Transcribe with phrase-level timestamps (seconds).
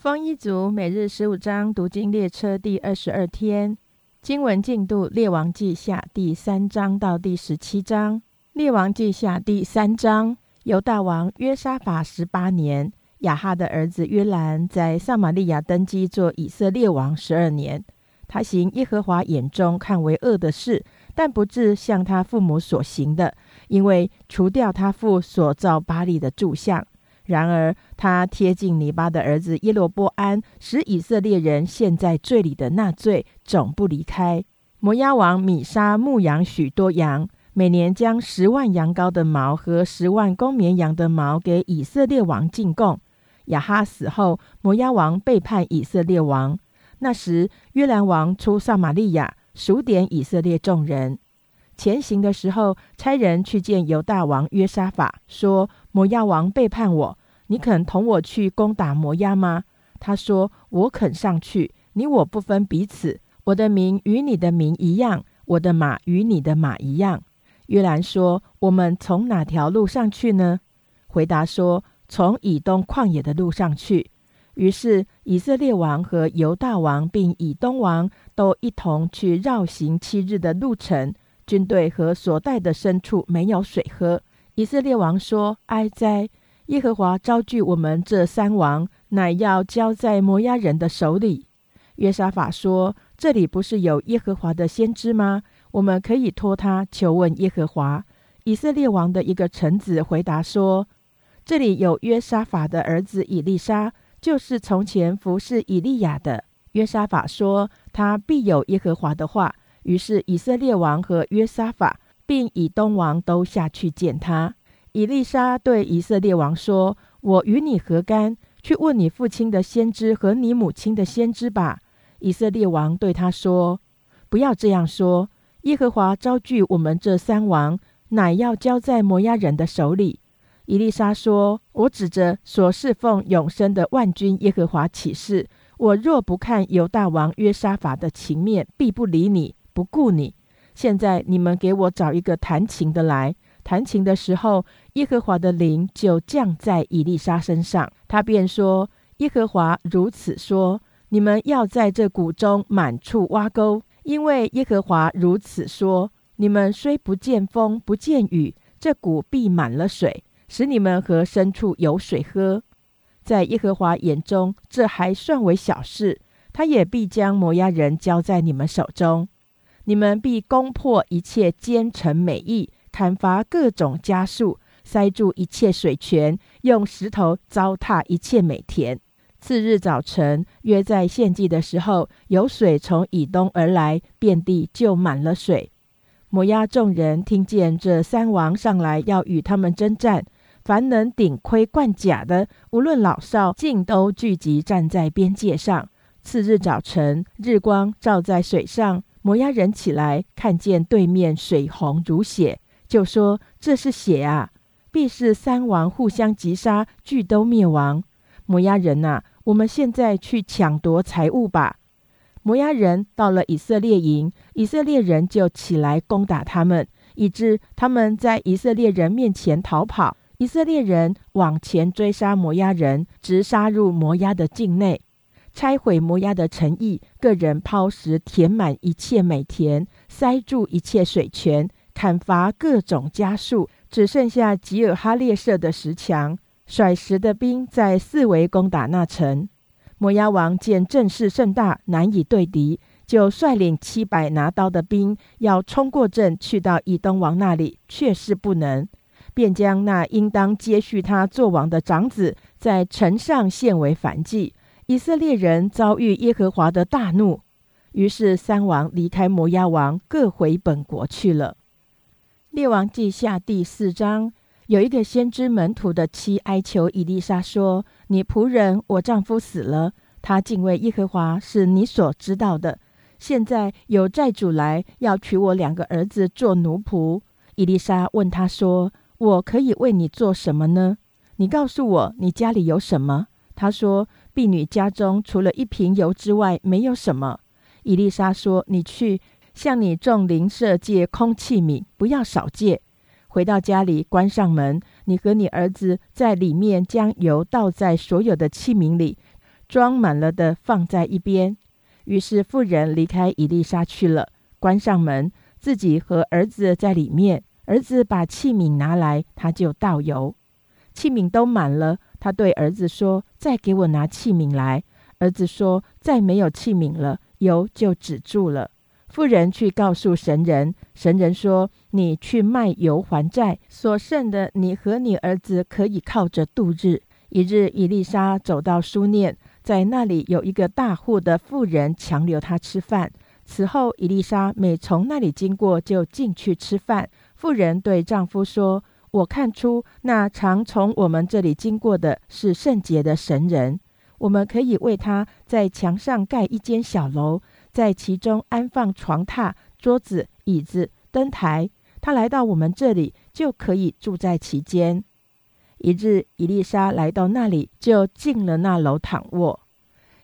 [0.00, 3.76] 丰一族每日十五章读经列车第二十二天
[4.22, 8.22] 经文进度：列王记下第三章到第十七章。
[8.54, 17.84] 列王记下第三章，犹大王约沙法十八年，亚哈的儿子约兰在撒玛利亚登基做以色列王十二年。
[18.26, 20.82] 他行耶和华眼中看为恶的事，
[21.14, 23.34] 但不至像他父母所行的，
[23.68, 26.86] 因为除掉他父所造巴利的柱像。
[27.30, 34.44] 然而，他贴近尼巴的儿子耶罗波安，使以色列人陷在罪里的那罪总不离开。
[34.80, 42.98] 摩押王米沙牧养许多羊，每年将十万羊羔的毛和十万公绵羊的毛给以色列王进贡。
[43.46, 46.58] 亚哈死后，摩押王背叛以色列王。
[46.98, 51.16] 那时，约兰王出撒玛利亚，数点以色列众人。
[51.76, 57.18] 前行的时候，差人去见犹大王约沙法，说：“摩押王背叛我。”
[57.50, 59.64] 你肯同我去攻打摩押吗？
[59.98, 61.74] 他说：“我肯上去。
[61.94, 67.20] 你我不分彼此，我的名与你的名一样，我的马与你的马一样。”
[67.66, 70.60] 约兰说：“我们从哪条路上去呢？”
[71.08, 74.12] 回答说：“从以东旷野的路上去。”
[74.54, 81.12] 于是以色列王和犹大王并以东王都一同去绕行七日的路程。
[81.48, 84.22] 军队和所带的牲畜没有水喝。
[84.54, 86.28] 以色列王说：“哀哉！”
[86.70, 91.48] 耶和华招聚我们这三王，乃要交在摩押人的手里。
[91.96, 95.42] 约沙法说：“这里不是有耶和华的先知吗？
[95.72, 98.04] 我们可以托他求问耶和华。”
[98.44, 100.86] 以色列王的一个臣子回答说
[101.44, 114.54] ：“这里有约沙法的儿子以利沙，就是从前服侍以利亚的。”约沙法说：“他必有耶和华的话。”于是以色列王和约沙法，并以东王都下去见他。
[114.92, 118.36] 以利沙对以色列王说：“我与你何干？
[118.62, 121.78] 去问你父亲的先知和你母亲的先知吧。”
[122.18, 123.80] 以色列王对他说
[124.28, 125.30] ：“不要这样说。
[125.62, 130.18] 耶和华招聚我们这三王，乃要交在摩押人的手里。”
[130.66, 140.34] 以利沙说：“我指着所侍奉永生的万军耶和华起誓，我若不看犹大王约沙法的情面，必不理你，不顾你。
[140.74, 143.34] 现在你们给我找一个弹琴的来。”
[143.70, 162.64] 弹琴的时候，耶和华的灵就降在以利沙身上，他便说：“耶和华如此说，你们要在这谷中满处挖沟，因为耶和华如此说，你们虽不见风不见雨，这谷必满了水，使你们和牲畜有水喝。
[163.22, 166.20] 在耶和华眼中，这还算为小事，
[166.52, 169.28] 他也必将摩押人交在你们手中，
[169.84, 178.98] 你们必攻破一切奸臣美意。”砍伐各种家树，塞住一切水泉，用石头糟蹋一切美田。
[179.40, 185.72] 次日早晨，约在献祭的时候，有水从以东而来，遍地就满了水。
[186.28, 190.24] 摩押众人听见这三王上来要与他们征战，
[190.62, 195.88] 凡能顶盔贯甲的，无论老少，尽都聚集站在边界上。
[196.22, 202.60] 次日早晨，日光照在水上，摩押人起来，看见对面水红如血。
[202.90, 204.50] 就说这是血啊！
[204.90, 208.02] 必是三王互相击杀，俱都灭亡。
[208.46, 211.76] 摩押人呐，我们现在去抢夺财物吧。
[212.42, 216.84] 摩押人到了以色列营，以色列人就起来攻打他们，
[217.14, 220.16] 以致他们在以色列人面前逃跑。
[220.38, 225.00] 以色列人往前追杀摩押人，直杀入摩押的境内，
[225.52, 231.68] 拆毁摩押的城邑，个人抛石填满一切美田，塞住一切水泉。
[231.94, 236.38] 砍伐各种家畜，只剩下吉尔哈列设的石墙。
[236.66, 239.48] 甩石的兵在四围攻打那城。
[239.98, 248.88] 摩押王见阵势甚大，难以对敌，就率领七百拿刀的兵要冲过阵，去到以东王那里，却是不能，
[249.34, 254.54] 便将那应当接续他做王的长子，在城上献为反祭。
[254.86, 257.40] 以色列人遭遇耶和华的大怒，
[257.92, 261.56] 于是三王离开摩押王，各回本国去了。
[262.50, 264.32] 列王记下第四章，
[264.66, 272.80] 有一个先知门徒的妻哀求以利沙说：“你仆人我丈夫死了，他敬畏耶和华，是你所知道的。
[273.20, 277.20] 现在有债主来要娶我两个儿子做奴仆。”
[277.54, 280.98] 以利沙问他说：“我可以为你做什么呢？
[281.36, 287.38] 你告诉我，你家里有什么？”他说：“婢女家中除了一瓶油之外，没有什么。”
[287.84, 289.20] 以利沙说：“你去。”
[289.54, 292.80] 向你众邻舍借空器皿，不要少借。
[293.28, 299.16] 回到家里，关上门，你和你儿子在里面将油倒在所有的器皿里，
[299.68, 301.56] 装满了的放在一边。
[302.06, 307.44] 于是妇人离开伊丽莎去了，关上门，自己和儿子在里面。
[307.66, 310.34] 儿子把器皿拿来，他就倒油，
[310.92, 311.98] 器皿都满了。
[312.18, 314.82] 他对儿子说：“再给我拿器皿来。”
[315.20, 318.72] 儿子说：“再没有器皿了，油就止住了。”
[319.10, 329.36] 妇人去告诉神人，神人说：“你去卖油还债，所剩的你和你儿子可以靠着度日。”一日，伊丽莎走到书念。
[329.62, 333.10] 在那里有一个大户的妇人强留他吃饭。
[333.44, 337.08] 此后，伊丽莎每从那里经过，就进去吃饭。
[337.34, 343.80] 妇人对丈夫说：“我看出那常从我们这里经过的是圣洁的神人，
[344.18, 347.40] 我们可以为他在墙上盖一间小楼，
[347.80, 351.70] 在其中安放床榻、桌子、椅子、灯台。
[352.02, 355.02] 他来到我们这里，就可以住在其间。”
[355.80, 359.60] 一日，伊丽莎来到那里，就进了那楼躺卧。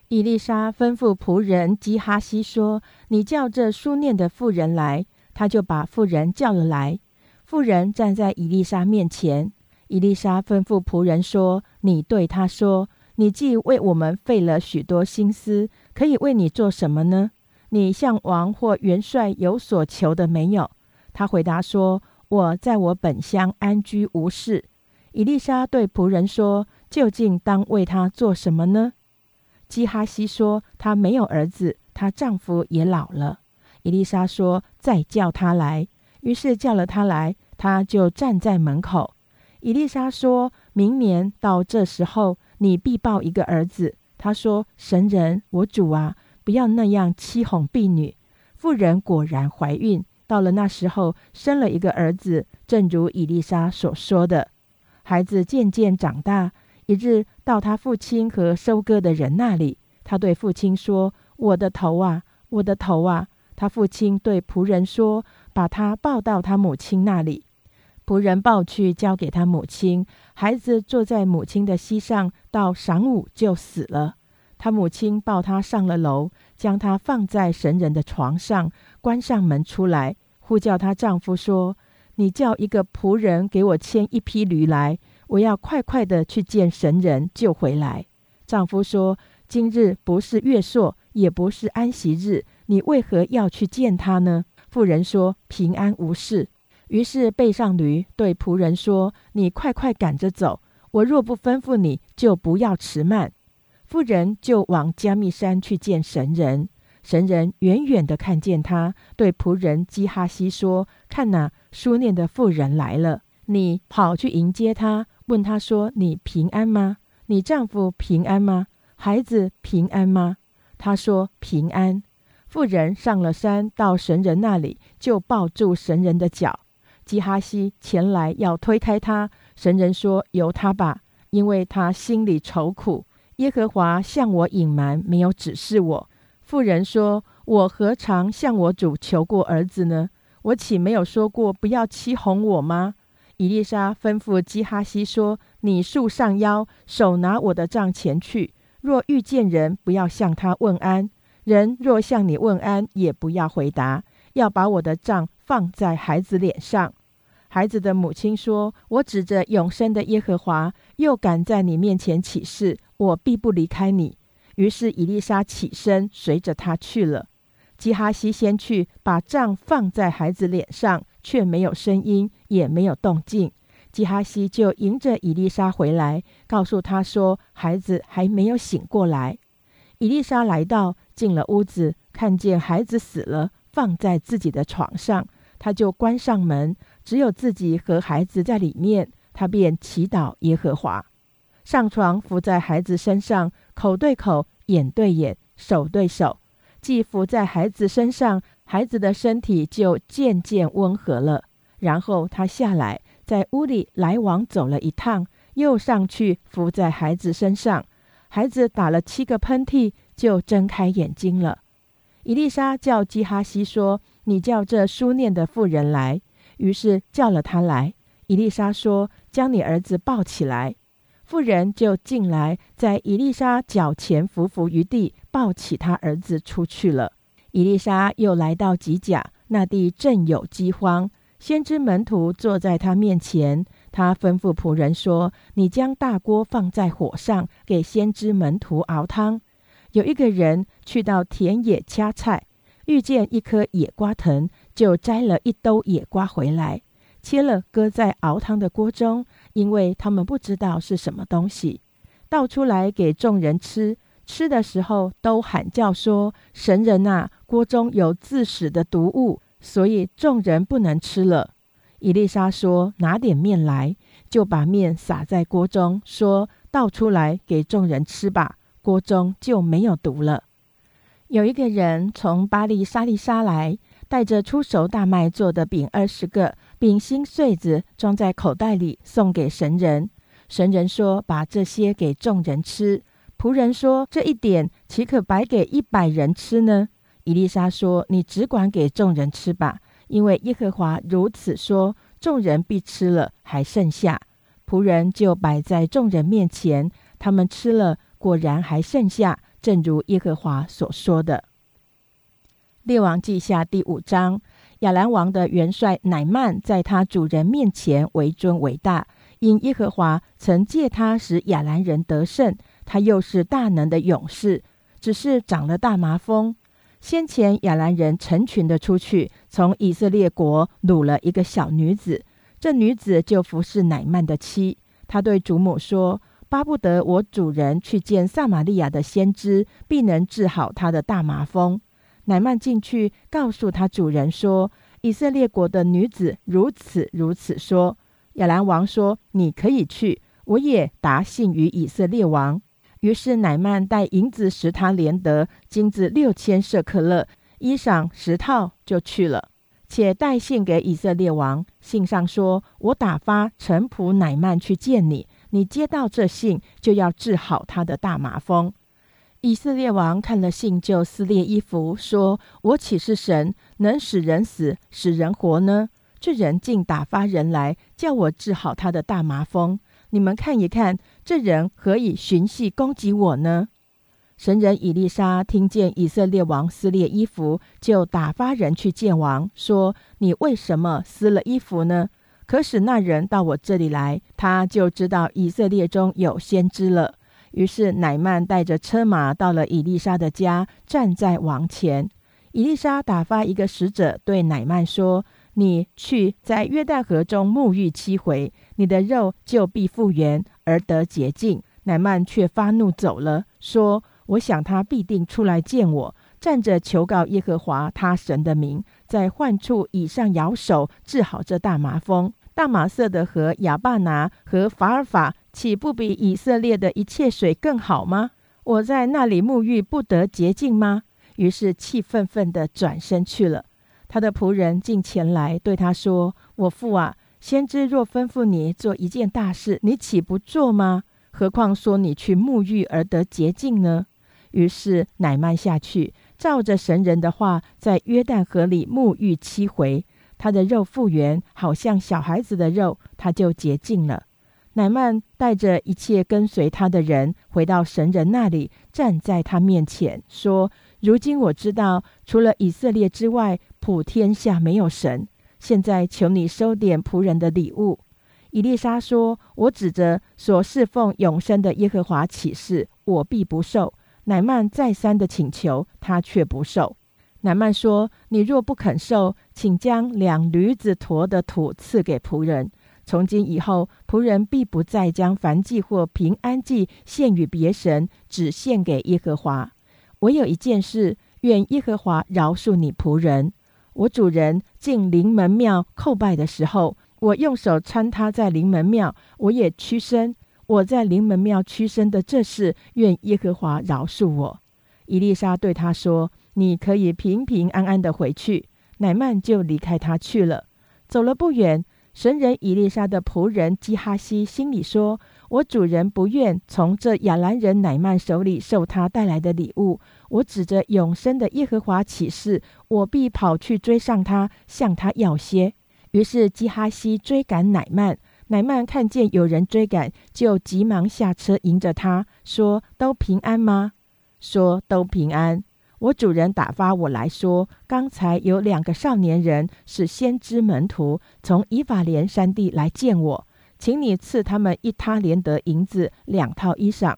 [0.09, 6.99] 伊丽莎吩咐仆人基哈西说：“你叫这书念的妇人来。”他就把妇人叫了来。
[7.47, 9.51] 妇人站在伊丽莎面前。
[9.89, 17.31] 伊丽莎吩咐仆人说：“你对他说，你既为我们费了许多心思，可以为你做什么呢？
[17.71, 20.71] 你向王或元帅有所求的没有？”
[21.13, 24.65] 他回答说：“我在我本乡安居无事。”
[25.13, 28.93] 伊丽莎对仆人说：“究竟当为他做什么呢？”
[29.67, 33.41] 基哈西说：“他没有儿子，她丈夫也老了。”
[33.83, 35.89] 伊丽莎说：“再叫他来。”
[36.21, 39.15] 于是叫了他来，他就站在门口。
[39.61, 46.17] 伊丽莎说：“明年到这时候，你必抱一个儿子。”他说：“神人，我主啊，
[46.47, 48.17] 不要那样欺哄婢女。”
[48.55, 54.49] 妇人果然怀孕，到了那时候，生了一个儿子，正如伊丽莎所说的。
[55.03, 56.53] 孩子渐渐长大，
[56.87, 63.27] 一日到他父亲和收割的人那里，他对父亲说：“我的头啊，我的头啊！”
[63.57, 67.45] 他父亲对仆人说：“把他抱到他母亲那里。”
[68.07, 74.15] 仆人抱去交给他母亲，孩子坐在母亲的膝上，到晌午就死了。
[74.59, 78.71] 他母亲抱他上了楼，将他放在神人的床上，
[79.01, 81.77] 关上门出来，呼叫她丈夫说。
[82.19, 88.07] 你叫一个仆人给我牵一匹驴来，我要快快的去见神人，救回来。
[88.47, 96.49] 丈夫说：“今日不是月朔，也不是安息日，你为何要去见他呢？”妇人说：“平安无事。”
[96.89, 100.63] 于是背上驴，对仆人说：“你快快赶着走，
[100.93, 103.31] 我若不吩咐你，就不要迟慢。”
[103.87, 106.69] 妇人就往加密山去见神人。
[107.03, 113.23] 神人远远的看见他，对仆人基哈西说：“看哪，书念的妇人来了。
[113.45, 116.97] 你跑去迎接他，问他说：‘你平安吗？
[117.27, 118.67] 你丈夫平安吗？
[118.97, 120.39] 孩子平安吗？’
[120.77, 122.03] 他说：‘平安。’
[122.49, 126.59] 妇人上了山，到神人那里，就抱住神人的脚。
[127.05, 133.06] 基哈西前来要推开他，神人说：‘由他吧，因为他心里愁苦。
[133.37, 136.11] 耶和华向我隐瞒，没有指示我。’
[136.41, 140.09] 妇人说：“我何尝向我主求过儿子呢？
[140.43, 142.95] 我岂没有说过不要欺哄我吗？”
[143.37, 148.55] 伊丽莎吩咐基哈西说：“你束上腰，手拿我的杖前去。
[148.81, 151.11] 若遇见人，不要向他问安；
[151.45, 154.03] 人若向你问安，也不要回答。
[154.33, 156.95] 要把我的杖放在孩子脸上。”
[157.57, 164.19] 孩子的母亲说：“我指着永生的耶和华，又敢在你面前起誓，我必不离开你。”
[164.57, 167.29] 于是伊丽莎起身，随着他去了。
[167.79, 173.51] 基哈西先去，把杖放在孩子脸上，却没有声音，也没有动静。
[173.91, 179.39] 基哈西就迎着伊丽莎回来，告诉他说：“孩子还没有醒过来。”
[179.97, 185.27] 伊丽莎来到，进了屋子，看见孩子死了，放在自己的床上，
[185.59, 189.09] 他就关上门，只有自己和孩子在里面。
[189.33, 191.05] 他便祈祷耶和华。
[191.63, 196.39] 上床伏在孩子身上，口对口，眼对眼，手对手，
[196.81, 201.45] 既伏在孩子身上，孩子的身体就渐渐温和了。
[201.81, 207.85] 然后他下来，在屋里来往走了一趟，又上去伏在孩子身上。
[208.29, 211.59] 孩子打了七个喷嚏，就睁开眼睛了。
[212.23, 216.21] 伊丽莎叫基哈西说：“你叫这书念的妇人来。”
[216.59, 217.93] 于是叫了他来。
[218.29, 220.75] 伊丽莎说：“将你儿子抱起来。”
[221.25, 227.13] 妇人就进来，在伊丽莎脚前伏伏于地，抱起他儿子出去了。
[227.51, 231.11] 伊丽莎又来到吉甲，那地正有饥荒。
[231.39, 239.41] 先知门徒坐在他面前，他吩咐仆人说：“你将大锅放在火上，给先知门徒熬汤。”
[239.93, 242.47] 有一个人去到田野掐菜，
[242.87, 246.83] 遇见一棵野瓜藤，就摘了一兜野瓜回来，
[247.23, 251.81] 切了搁在熬汤的锅中，因为他们不知道是什么东西，
[252.29, 253.97] 倒出来给众人吃。
[254.25, 261.51] 吃的时候都喊叫说：“神人啊，锅中有自死的毒物，所以众人不能吃了。”
[262.01, 263.97] 伊丽莎说：“拿点面来，
[264.29, 270.45] 就把面撒在锅中，说倒出来给众人吃吧。”锅中就没有毒了。
[271.29, 280.09] 有一个人从巴黎沙利沙来，带着出熟大麦做的饼二十个，饼心碎子装在口袋里，送给神人。
[280.49, 283.03] 神人说：“把这些给众人吃。”
[283.37, 286.89] 仆人说：“这一点岂可白给一百人吃呢？”
[287.25, 294.21] 伊丽莎说：“你只管给众人吃吧，因为耶和华如此说，众人必吃了，还剩下。”
[294.65, 297.99] 仆人就摆在众人面前，他们吃了。
[298.19, 301.43] 果然还剩下，正如耶和华所说的。
[302.85, 304.41] 列王记下第五章，
[304.79, 309.09] 亚兰王的元帅乃曼在他主人面前为尊为大，
[309.41, 314.63] 因耶和华曾借他使亚兰人得胜，他又是大能的勇士，
[315.01, 316.55] 只是长了大麻风。
[317.01, 322.25] 先前亚兰人成群的出去，从以色列国掳了一个小女子，
[322.61, 324.79] 这女子就服侍乃曼的妻。
[325.09, 326.23] 他对主母说。
[326.49, 331.81] 巴不得我主人去见撒玛利亚的先知，必能治好他的大麻风。
[332.27, 334.71] 乃曼进去告诉他主人说
[335.03, 337.97] ：“以色列国的女子如此如此说。”
[338.35, 342.61] 亚兰王说：“你可以去，我也答信于以色列王。”
[343.01, 347.27] 于是乃曼带银子十他连得，金子六千舍克勒，
[347.59, 349.49] 衣裳十套，就去了，
[349.89, 351.65] 且带信给以色列王。
[351.81, 355.27] 信上说：“我打发臣仆乃曼去见你。”
[355.57, 358.75] 你接到这信，就要治好他的大麻风。
[359.41, 365.89] 以色列王看了信，就撕裂衣服，说：“我岂是神，能使人死，使人活呢？
[366.21, 369.81] 这人竟打发人来，叫我治好他的大麻风。
[370.11, 373.69] 你们看一看，这人何以寻隙攻击我呢？”
[374.37, 382.11] 神人以利沙听见以色列王撕裂衣服，就打发人去见王，说：“你为什么撕了衣服呢？”
[382.47, 387.15] 可使那人到我这里来，他就知道以色列中有先知了。
[387.53, 392.09] 于是乃曼带着车马到了以利沙的家，站在王前。
[392.53, 395.25] 以利沙打发一个使者对乃曼说
[395.55, 412.33] ：“你去在约旦河中沐浴七回，你的肉就必复原而得洁净。”乃曼却发怒走了，说：“我想他必定出来见我，站着求告耶和华他神的名。”在患处以上摇手治好这大麻风。
[412.57, 418.31] 大马色的河亚巴拿和法尔法，岂不比以色列的一切水更好吗？
[418.65, 421.03] 我在那里沐浴不得洁净吗？
[421.37, 423.67] 于是气愤愤地转身去了。
[424.09, 431.03] 他的仆人进前来对他说：“我父啊，先知若吩咐你做一件大事，你岂不做吗？
[431.33, 434.07] 何况说你去沐浴而得洁净呢？”
[434.53, 436.15] 于是乃曼下去。
[436.39, 440.07] 照着神人的话，在约旦河里沐浴七回，
[440.39, 444.25] 他的肉复原，好像小孩子的肉，他就洁净了。
[444.75, 455.27] 乃曼带着一切跟随他的人回到神人那里，站在他面前说：“如今我知道，除了以色列之外，普天下没有神。
[455.59, 457.99] 现在求你收点仆人的礼物。”
[458.53, 466.97] 以丽莎说：“我指着所侍奉永生的耶和华起誓，我必不受。”乃曼再三的请求，他却不受。
[467.47, 472.73] 乃曼说：“你若不肯受，请将两驴子驮的土赐给仆人。
[473.05, 479.71] 从今以后，仆人必不再将燔祭或平安祭献与别神，只献给耶和华。
[480.19, 483.53] 我有一件事，愿耶和华饶恕你仆人。
[483.93, 490.35] 我主人进灵门庙叩拜的时候，我用手搀他在灵门庙，我也屈身。”
[490.67, 494.59] 我在灵门庙屈身的这事，愿耶和华饶恕我。
[495.05, 500.65] 伊丽莎对他说：“你可以平平安安的回去。”乃曼就离开他去了。
[501.07, 501.85] 走了不远，
[502.15, 505.21] 神人伊丽莎的仆人基哈西心里说
[505.51, 510.01] ：“我主人不愿从这亚兰人乃曼手里受他带来的礼物。
[510.31, 515.75] 我指着永生的耶和华起誓，我必跑去追上他，向他要些。”
[516.13, 518.17] 于是基哈西追赶乃曼。
[518.49, 523.93] 乃曼看见有人追赶，就急忙下车迎着他说：“都平安吗？”
[524.41, 525.63] 说：“都平安。”
[526.07, 533.47] 我主人打发我来说，刚才有两个少年人是先知门徒，从以法莲山地来见我，
[533.77, 537.17] 请你赐他们一他连得银子两套衣裳。”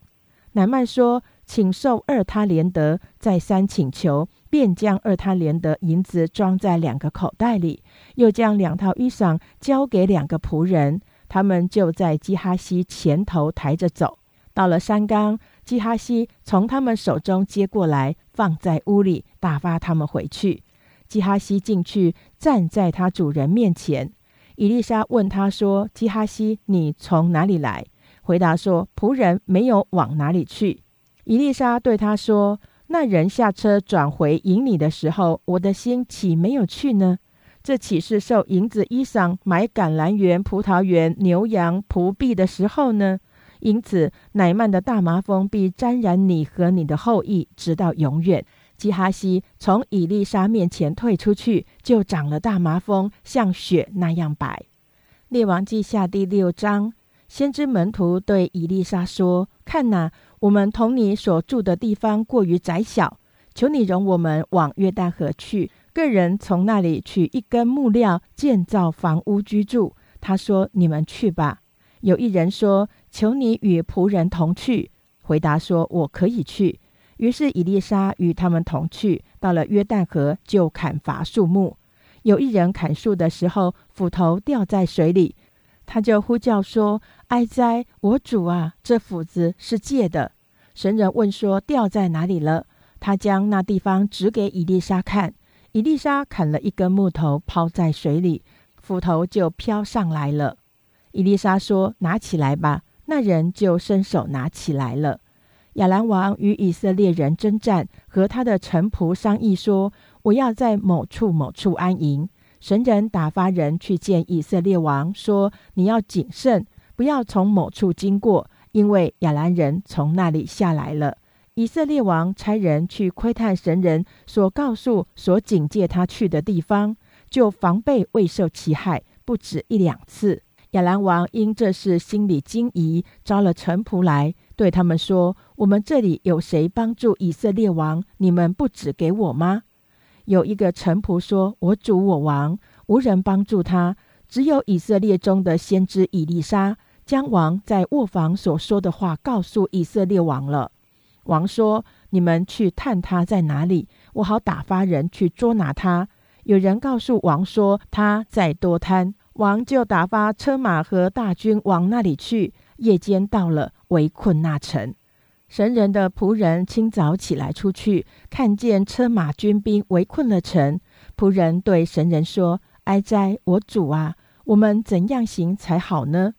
[0.53, 7.83] 乃曼说：“请受二他连得。”再三请求，便将二他连得银子装在两个口袋里，
[8.15, 14.17] 又将两套衣裳交给两个仆人，他们就在基哈西前头抬着走。
[14.51, 15.39] 到了山冈，
[15.69, 20.63] 基哈西从他们手中接过来，放在屋里，打发他们回去。
[21.07, 24.11] 基哈西进去，站在他主人面前。
[24.55, 27.85] 伊丽莎问他说：“基哈西，你从哪里来？”
[28.23, 30.81] 回答说：“仆人没有往哪里去。”
[31.25, 32.59] 伊丽莎对他说
[32.89, 37.19] ：“那人下车转回迎你的时候，我的心岂没有去呢？
[37.61, 43.19] 这岂是受银子衣裳买橄榄园、葡萄园、牛羊、仆婢的时候呢？”
[43.59, 48.45] 因此，乃曼的大麻风必沾染你和你的后裔，直到永远。
[48.77, 54.63] 基哈西从以丽莎面前退出去，就长了大麻风，像雪那样白。
[55.27, 56.93] 列王记下第六章，
[57.27, 63.19] 先知门徒对以丽莎说：“看哪，我们同你所住的地方过于窄小，
[63.53, 71.59] 求你容我们往约旦河去，个人从那里取一根木料建造房屋居住。”他说：“你们去吧。”
[71.99, 72.87] 有一人说。
[73.11, 74.91] 求你与仆人同去。
[75.21, 76.79] 回答说：“我可以去。”
[77.17, 79.23] 于是以丽莎与他们同去。
[79.39, 81.77] 到了约旦河，就砍伐树木。
[82.23, 85.35] 有一人砍树的时候，斧头掉在水里，
[85.85, 88.75] 他就呼叫说：“哀哉，我主啊！
[88.83, 90.31] 这斧子是借的。”
[90.75, 92.65] 神人问说：“掉在哪里了？”
[92.99, 95.33] 他将那地方指给以丽莎看。
[95.73, 98.43] 以丽莎砍了一根木头，抛在水里，
[98.81, 100.57] 斧头就飘上来了。
[101.11, 105.19] 以丽莎说：“拿起来吧。”那人就伸手拿起来了。
[105.73, 109.91] 亚兰王与以色列人征战，和他的臣仆商议说
[110.23, 112.29] ：“我要在某处某处安营。”
[112.61, 121.17] 神人打发人去见以色列王，说：“你要谨慎，不要从某处经过，因为亚兰人从那里下来了。”
[121.55, 126.95] 以色列王差人去窥探神人所告诉、所警戒他去的地方，
[127.29, 130.43] 就防备未受其害，不止一两次。
[130.71, 138.03] 亚兰王因这事心里惊疑，招了臣仆来，对他们说：“我们这里有谁帮助以色列王？
[138.17, 139.63] 你们不指给我吗？”
[140.25, 143.95] 有一个臣仆说：“我主我王，无人帮助他，
[144.27, 150.71] 只有以色列中的先知以利沙，将王在卧房所说的话告诉以色列王了。”
[151.25, 156.07] 王说：“你们去探他在哪里，我好打发人去捉拿他。”
[156.45, 162.53] 有人告诉王说：“他在多滩。”王就打发车马和大军往那里去。
[162.75, 164.93] 夜间到了，围困那城。
[165.47, 170.77] 神人的仆人清早起来出去，看见车马军兵围困了城。
[171.15, 176.33] 仆人对神人说：“哀哉，我主啊，我们怎样行才好呢？”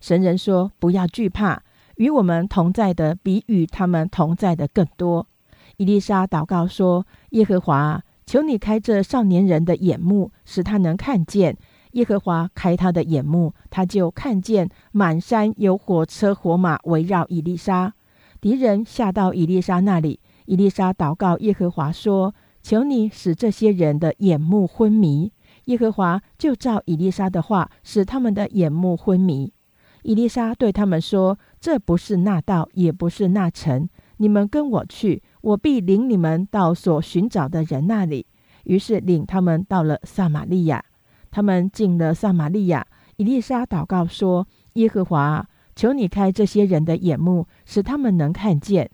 [0.00, 1.62] 神人说：“不要惧怕，
[1.96, 5.26] 与我们同在的比与他们同在的更多。”
[5.76, 11.58] 伊丽莎祷告说：“耶和华，求你开这少年人的眼目，使他能看见。”
[11.96, 17.94] 耶和华开他的眼目，他就看见满山有火车火马围绕以丽莎。
[18.38, 25.32] 敌人下到以丽莎那里，以丽莎祷告耶和华说：“求你使这些人的眼目昏迷。”
[25.64, 29.50] 耶和华就照以丽莎的话，使他们的眼目昏迷。
[30.02, 33.88] 以丽莎对他们说：“这不是那道，也不是那城。
[34.18, 38.26] 你们跟我去，我必领你们到所寻找的人那里。”
[38.64, 40.84] 于是领他们到了撒玛利亚。
[41.36, 48.90] 他们进了撒玛利亚，以丽莎祷告说：“耶和华，求你开这些人的眼目，使他们能看见。”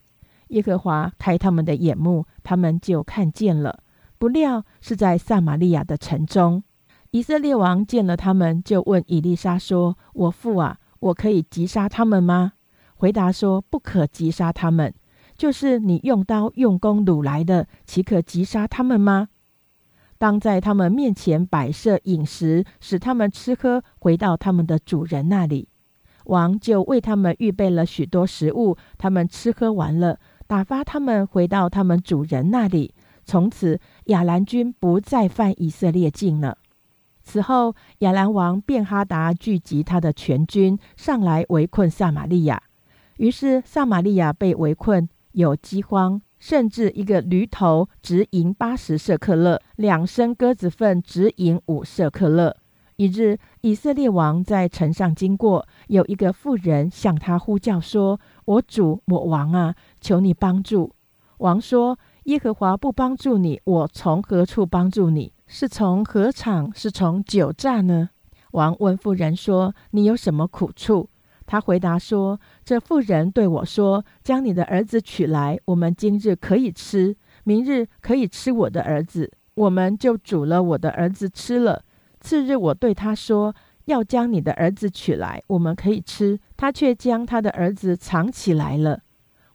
[0.50, 3.78] 耶和华开他们的眼目，他们就看见了。
[4.18, 6.64] 不料是在撒玛利亚的城中。
[7.12, 12.54] 以色列王见了他们，就问以丽莎说：“我父啊，我可以击杀他们吗？”
[12.98, 14.92] 回答说：“不可击杀他们。
[15.36, 19.28] 就是你用刀用弓掳来的，岂可击杀他们吗？”
[20.22, 25.68] 当在他们面前摆设饮食，使他们吃喝，回到他们的主人那里。
[26.26, 32.94] 王就为他们预备了许多食物，他们吃喝完了，打发他们回到他们主人那里。
[33.24, 36.56] 从此，亚兰军不再犯以色列境了。
[37.24, 42.62] 此后，亚兰王便哈达聚集他的全军，上来围困撒玛利亚。
[43.16, 46.22] 于是，撒玛利亚被围困，有饥荒。
[46.42, 52.56] 甚至一个驴头值银八十舍克勒，两升鸽子粪值银五舍克勒。
[52.96, 60.92] 一日，以色列王在城上经过，有一个妇人向他呼叫说：“我主，我王啊，求你帮助。”
[61.38, 65.32] 王说：“耶和华不帮助你，我从何处帮助你？
[65.46, 66.72] 是从何场？
[66.74, 68.10] 是从酒榨呢？”
[68.50, 71.08] 王问妇人说：“你有什么苦处？”
[71.52, 79.30] 他回答说：“这妇人对我说，将你的儿子取来，我们今日可以吃，明日可以吃我的儿子。
[79.56, 81.84] 我们就煮了我的儿子吃了。
[82.22, 86.40] 次日，我对他说，要将你的儿子取来，我们可以吃。
[86.56, 89.00] 他却将他的儿子藏起来了。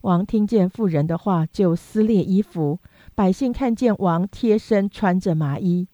[0.02, 2.78] 王听见妇人的话，就撕裂衣服。
[3.16, 5.88] 百姓看见王贴身穿着麻衣。”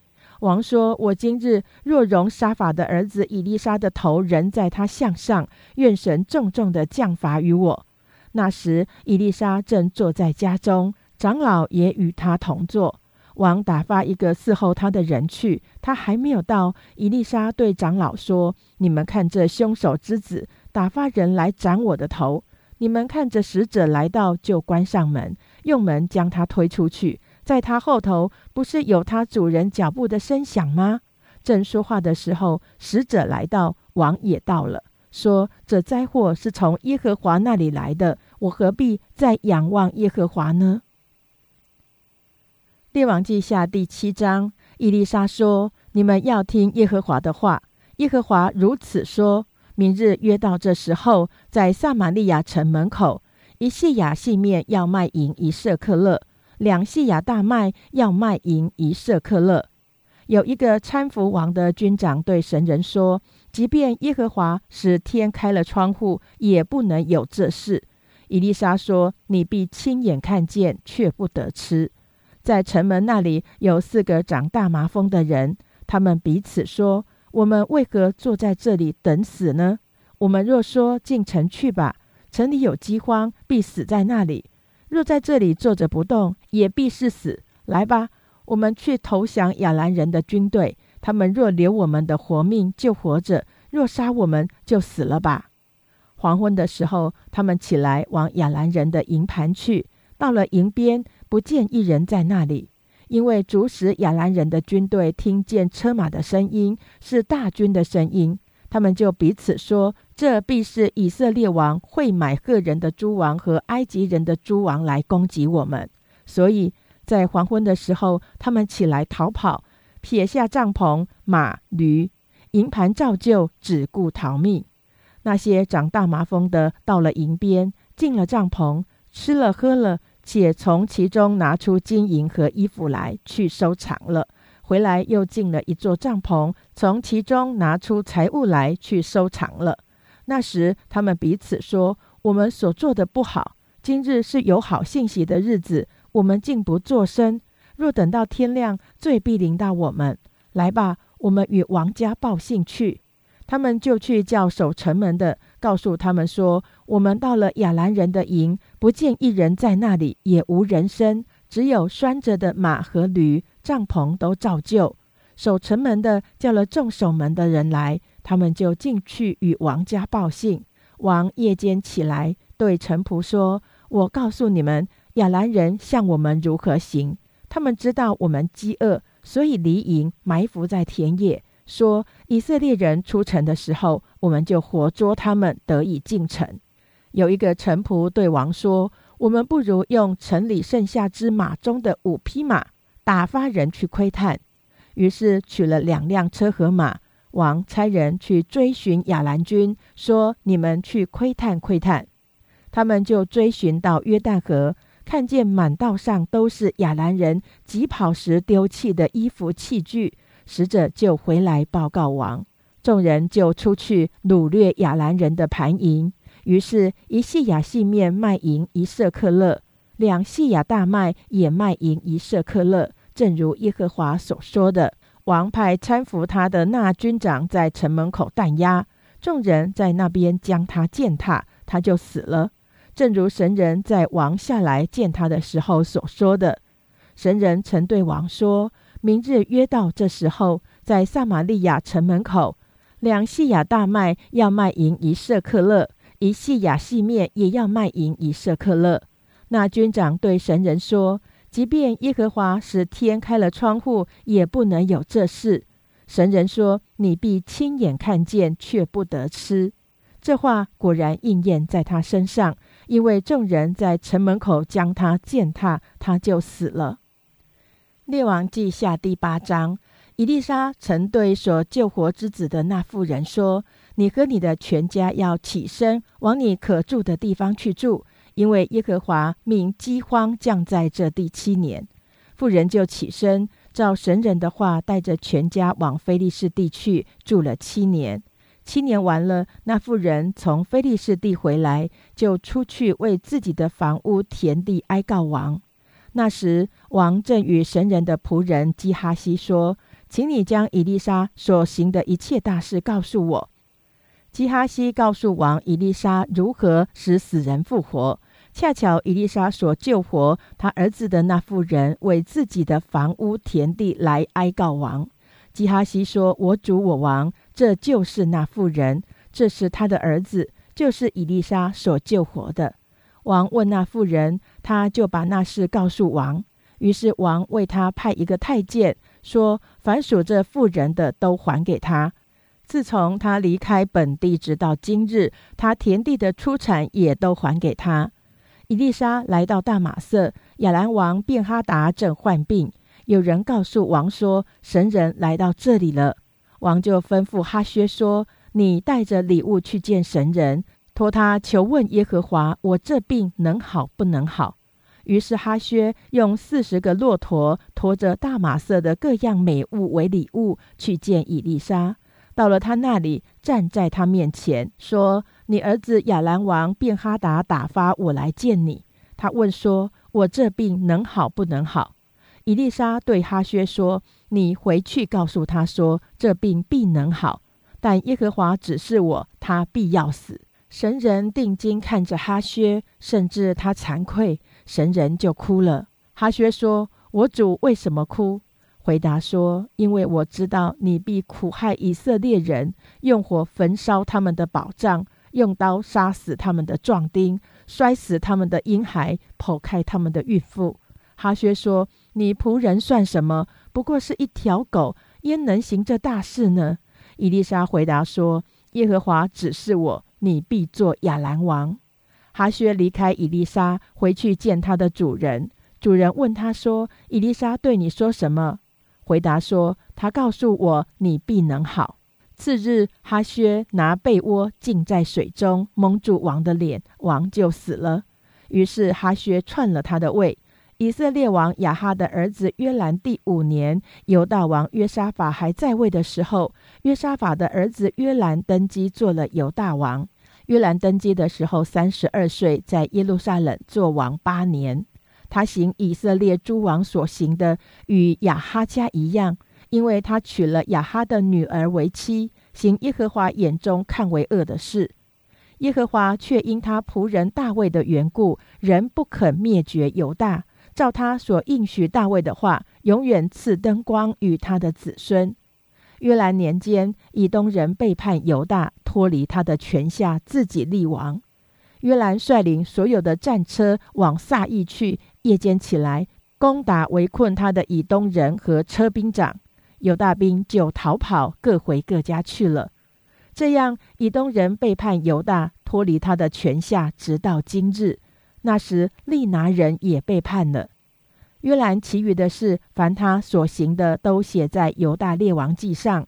[0.45, 7.87] 王说：“我今日若容沙法的儿子以利沙的头仍在他项上，愿神重重的降罚于我。”
[8.33, 13.01] 那时，伊丽莎正坐在家中，长老也与他同坐。
[13.37, 22.45] 王打发一个伺候他的人去，他还没有到，伊丽莎对长老说：“你们看这凶手之子打发人来斩我的头，
[22.79, 31.01] 你们看着使者来到，就关上门，用门将他推出去。”在他后头，不是有他主人脚步的声响吗？
[31.43, 40.81] 正说话的时候，使者来到，王也到了，说：“这灾祸是从耶和华那里来的，我何必再仰望耶和华呢？”
[42.93, 47.63] 列王记下第七章，伊丽莎说：“你们要听耶和华的话。
[47.97, 53.23] 耶和华如此说：明日约到这时候，在撒玛利亚城门口，
[53.59, 56.23] 一细亚细面要卖银一舍克勒。”
[56.59, 59.69] 两细亚大麦要卖银一舍克勒。
[60.27, 67.83] 有一个搀扶王的军长对神人说：“即便耶和华使天开了窗户，也不能有这事。”
[68.29, 71.91] 伊丽莎说：“你必亲眼看见，却不得吃。”
[72.43, 79.79] 在城门那里有四个长大麻风的人，他们彼此说：“我们为何坐在这里等死呢？
[80.19, 81.97] 我们若说进城去吧，
[82.31, 84.47] 城里有饥荒，必死在那里。”
[84.95, 87.43] 若在这里坐着不动，也必是死。
[87.65, 88.11] 来吧，
[88.45, 90.79] 我们去投降亚兰人的军队。
[91.01, 95.51] 他们若留我们的活命，就活着；若杀我们，就死了吧。
[96.15, 99.85] 黄昏的时候，他们起来往亚兰人的营盘去。
[100.17, 102.71] 到了营边，不见一人在那里，
[103.09, 108.39] 因为主使亚兰人的军队听见车马的声音，是大军的声音。
[108.75, 115.89] 他们就彼此说：“这必是以色列王会买赫人的诸王和埃及人的诸王来攻击我们。”
[116.27, 116.75] 所以，
[117.07, 119.63] 在黄昏的时候，他们起来逃跑，
[120.01, 122.11] 撇下帐篷、马、驴，
[122.51, 124.65] 营盘照旧，只顾逃命。
[125.23, 128.83] 那些长大麻风的到了营边，进了帐篷，
[129.13, 134.27] 吃了喝了，且从其中拿出金银和衣服来，去收藏了。
[134.67, 139.79] 回来又进了一座帐篷，从其中拿出财物来去收藏了。
[140.25, 143.57] 那时他们彼此说：“我们所做的不好。
[143.83, 147.39] 今日是有好信息的日子，我们竟不作声。
[147.77, 150.17] 若等到天亮，罪必临到我们。
[150.53, 153.03] 来吧，我们与王家报信去。”
[153.47, 161.23] 他们就去叫守城门的，告诉他们说：“我们到了亚兰人的营，不见一人在那里，也无人声，
[161.55, 164.97] 只有拴着的马和驴。”帐篷都照旧，
[165.37, 170.65] 守城门的叫了众守门的人来，他们就进去与王家报信。
[170.99, 177.17] 王夜间起来，对臣仆说：“我告诉你们，亚兰人向我们如何行？
[177.49, 181.41] 他们知道我们饥饿，所以离营埋伏在田野。
[181.65, 186.59] 说以色列人出城的时候，我们就活捉他们，得以进城。”
[187.13, 188.93] 有一个臣仆对王说
[189.25, 192.67] ：“我们不如用城里剩下之马中的五匹马。”
[193.05, 194.39] 打发人去窥探，
[194.95, 196.99] 于是取了两辆车和马。
[197.33, 202.07] 王差人去追寻亚兰军，说：“你们去窥探窥探。”
[202.71, 210.15] 他们就追寻到约旦河，看见满道上都是亚兰人疾跑时丢弃的衣服器具。
[210.47, 212.45] 使者就回来报告王，
[212.83, 216.13] 众人就出去掳掠亚兰人的盘营。
[216.45, 219.61] 于是，一细亚细面卖银一舍克勒。
[219.97, 224.95] 两细亚大麦也卖银一舍克勒，正如耶和华所说的。
[225.25, 228.87] 王派搀扶他的那军长在城门口弹压，
[229.21, 232.51] 众人在那边将他践踏，他就死了。
[232.95, 236.59] 正如神人在王下来见他的时候所说的。
[237.17, 242.57] 神人曾对王说：“明日约到这时候，在撒玛利亚城门口，
[243.01, 249.03] 两细亚大麦要卖银一舍克勒，一细亚细面也要卖淫一舍克勒。”
[249.49, 255.65] 那军长对神人说：“即便耶和华使天开了窗户，也不能有这事。”
[256.07, 259.73] 神人说：“你必亲眼看见，却不得吃。”
[260.21, 266.99] 这话果然应验在他身上，因为众人在城门口将他践踏，他就死了。
[268.07, 269.79] 列王记下第八章，
[270.17, 273.65] 伊丽莎曾对所救活之子的那妇人说
[273.97, 278.05] ：“你和你的全家要起身，往你可住的地方去住，
[278.35, 281.87] 因为耶和华命饥荒降在这第七年。”
[282.37, 288.23] 妇人就起身，照神人的话，带着全家往非利士地去住了七年。
[288.65, 295.61] 七年完了，那妇人从非利士地回来，就出去为自己的房屋、田地哀告王。
[296.15, 299.79] 那时，王正与神人的仆人基哈西说。
[300.07, 303.51] 请你将伊丽莎所行的一切大事告诉我。
[304.35, 308.19] 基哈西告诉王伊丽莎如何使死人复活。
[308.53, 315.09] 恰巧伊丽莎所救活他儿子的那妇人为自己的房屋田地来哀告王。
[315.53, 322.75] 基哈西说：“我主我王，这就是那妇人，这是他的儿子，就是伊丽莎所救活的。”
[323.23, 326.43] 王问那妇人，他就把那事告诉王。
[326.79, 328.97] 于是王为他派一个太监。
[329.23, 332.13] 说：“凡属这妇人的，都还给他。
[332.67, 338.11] 自从他离开本地，直到今日，他田地的出产也都还给他。”
[338.69, 342.73] 伊丽莎来到大马色，亚兰王便哈达正患病。
[343.05, 346.17] 有人告诉王说：“神人来到这里了。”
[346.61, 354.57] 王就吩咐哈薛说：“你带着礼物去见神人，托他求问耶和华，我这病能好不能好？”
[355.05, 361.97] 于是哈薛用四十个骆驼驮着大马色的各样美物为礼物去见伊丽莎。
[362.35, 368.85] 到了他那里，站在他面前说：“你儿子亚兰王便哈达打发我来见你。
[369.17, 371.95] 他问说：我这病能好不能好？”
[372.45, 377.41] 以丽莎对哈薛说：“你回去告诉他说，这病必能好，
[377.81, 384.41] 但耶和华指示我，他必要死。”神人定睛看着哈薛，甚至他惭愧。
[384.67, 385.87] 神人就哭了。
[386.15, 388.41] 哈薛说：“我主为什么哭？”
[388.85, 400.79] 回答说：“因为我知道你必苦害以色列人，用火焚烧他们的宝藏，用刀杀死他们的壮丁，摔死他们的婴孩，剖开他们的孕妇。”
[401.17, 403.47] 哈薛说：“你仆人算什么？
[403.73, 406.77] 不过是一条狗，焉能行这大事呢？”
[407.17, 411.79] 伊丽莎回答说：“耶和华指示我，你必做亚兰王。”
[412.35, 415.51] 哈薛离开伊丽莎，回去见他的主人。
[415.81, 418.59] 主人问他说：“伊丽莎对你说什么？”
[419.05, 421.99] 回答说：“他告诉我，你必能好。”
[422.35, 428.03] 次日，哈薛拿被窝浸在水中，蒙住王的脸，王就死了。
[428.49, 430.37] 于是哈薛篡了他的位。
[430.79, 440.07] 以色列王亚哈的儿子约兰第五年，犹大王约沙法还在位的时候，约沙法的儿子约兰登基做了犹大王。
[440.47, 444.85] 约兰登基的时候三十二岁，在耶路撒冷做王八年。
[445.35, 449.37] 他行以色列诸王所行的，与亚哈家一样，
[449.71, 454.89] 因为他娶了亚哈的女儿为妻，行耶和华眼中看为恶的事。
[455.59, 465.35] 耶和华却因他仆人大卫的缘故，仍不肯灭绝犹大，照他所应许大卫的话，永远赐灯光与他的子孙。
[465.99, 471.21] 约兰年间，以东人背叛犹大，脱离他的权下，自己立王。
[471.81, 476.07] 约兰率领所有的战车往撒意去，夜间起来
[476.37, 479.35] 攻打围困他的以东人和车兵长，
[479.79, 482.71] 犹大兵就逃跑，各回各家去了。
[483.33, 487.99] 这样，以东人背叛犹大，脱离他的权下，直到今日。
[488.43, 490.69] 那时，利拿人也背叛了。
[491.41, 496.07] 约兰其余的事，凡他所行的，都写在犹大列王记上。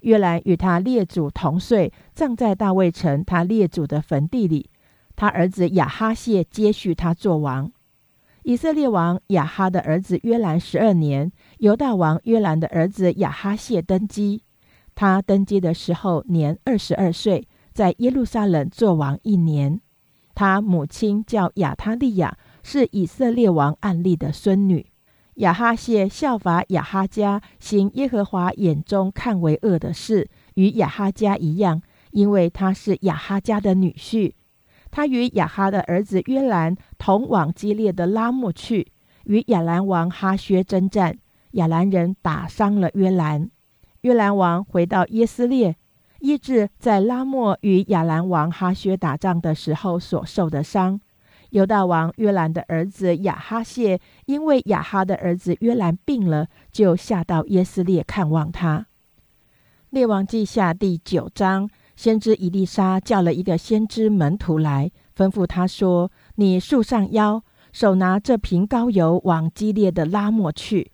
[0.00, 4.70] 约兰与他列祖同岁，葬在大卫城他列祖的坟地里。
[5.14, 7.70] 他儿子亚哈谢接续他做王。
[8.44, 14.42] 以色列王亚哈的儿子约兰十二年，犹大王约兰的儿子亚哈谢登基。
[14.94, 19.80] 他登基的时候年二十二岁，在耶路撒冷做王一年。
[20.34, 22.38] 他母亲叫亚他利亚。
[22.66, 24.86] 是以色列王暗利的孙女
[25.34, 34.32] 亚哈谢效法亚哈家行耶和华眼中看为恶的事，与亚哈家一样，因为他是亚哈家的女婿。
[34.94, 38.86] 他与亚哈的儿子约兰同往激烈的拉木去，
[39.24, 41.18] 与亚兰王哈薛征战。
[41.54, 43.50] 亚兰人打伤了约兰，
[44.02, 45.74] 约兰王回到耶斯列，
[46.20, 51.00] 医治在拉莫与亚兰王哈薛打仗的时候所受的伤。
[51.50, 58.86] 犹大王约兰的儿子亚哈谢，因为亚哈的儿子约兰病了，就下到耶斯列看望他。
[59.90, 70.90] 列王记下第九章，先知以利沙叫了一个先知门徒来，吩咐他说：“你束上腰，手拿这瓶膏油，往激烈的拉莫去。”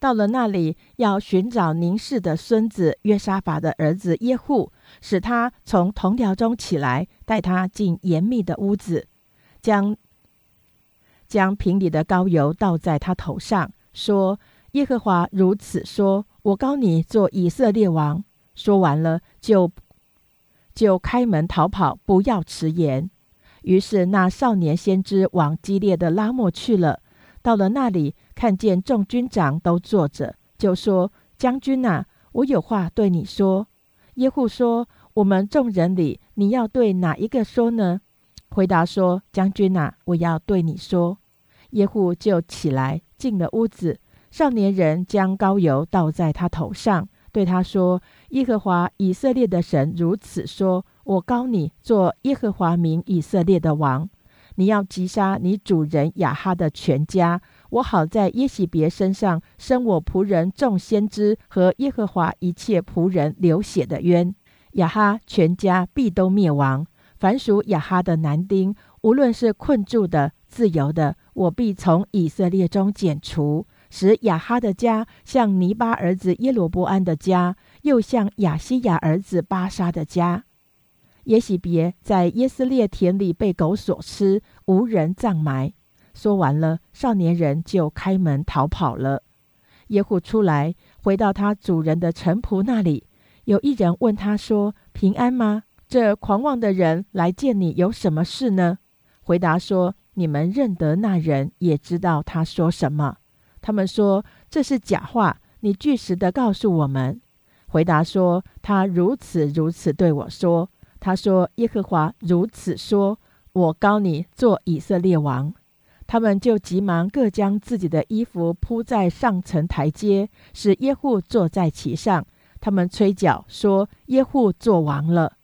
[0.00, 9.06] 到了那里，要寻找宁氏的孙子约沙法的儿子耶户，使他从同僚中起来，带他进严密的屋子，
[9.60, 9.94] 将
[11.28, 14.40] 将瓶里的膏油倒在他头上，说
[14.72, 18.24] ：“耶和华如此说，我膏你做以色列王。”
[18.56, 19.70] 说完了，就
[20.80, 23.10] 就开门逃跑，不要迟延。
[23.64, 27.00] 于是那少年先知往激烈的拉莫去了。
[27.42, 33.66] 到了那里，看见众军长都坐着，就说：“将军呐，我有话对你说。”
[34.16, 38.00] 耶户说：“我们众人里，你要对哪一个说呢？”
[38.48, 41.18] 回答说：“将军呐，我要对你说。”
[41.72, 54.08] 耶户就起来进了屋子，少年人将膏油倒在他头上，对他说：“耶和华以色列的神如此说：我膏你做耶和华名以色列的王。”
[54.56, 57.40] 你要击杀你主人亚哈的全家，
[57.70, 64.34] 我好在耶喜别身上生我仆人众先知和耶和华一切仆人流血的冤。
[64.72, 66.86] 亚哈全家必都灭亡。
[67.16, 80.44] 凡属亚哈的男丁，无论是困住的、自由的，我必从以色列中剪除，使亚哈的家像尼巴儿子耶罗波安的家，又像亚西亚儿子巴沙的家。
[81.24, 85.72] 耶喜别在耶斯列田里被狗所吃，无人葬埋。
[86.14, 89.22] 说完了，少年人就开门逃跑了。
[89.88, 93.06] 耶户出来，回到他主人的臣仆那里。
[93.44, 95.64] 有一人问他说：“平安吗？
[95.88, 98.78] 这狂妄的人来见你有什么事呢？”
[99.22, 103.16] 回答说：“你们认得那人，也知道他说什么。”
[103.60, 107.20] 他们说：“这是假话。”你据实的告诉我们。
[107.66, 113.18] 回答说：“他如此如此对我说。”他说：“耶和华如此说，
[113.52, 115.52] 我高你做以色列王。”
[116.06, 122.26] 他们就急忙各将自己的衣服铺在上层台阶，使耶户坐在其上。
[122.60, 125.34] 他们吹角说：“耶户做王了。”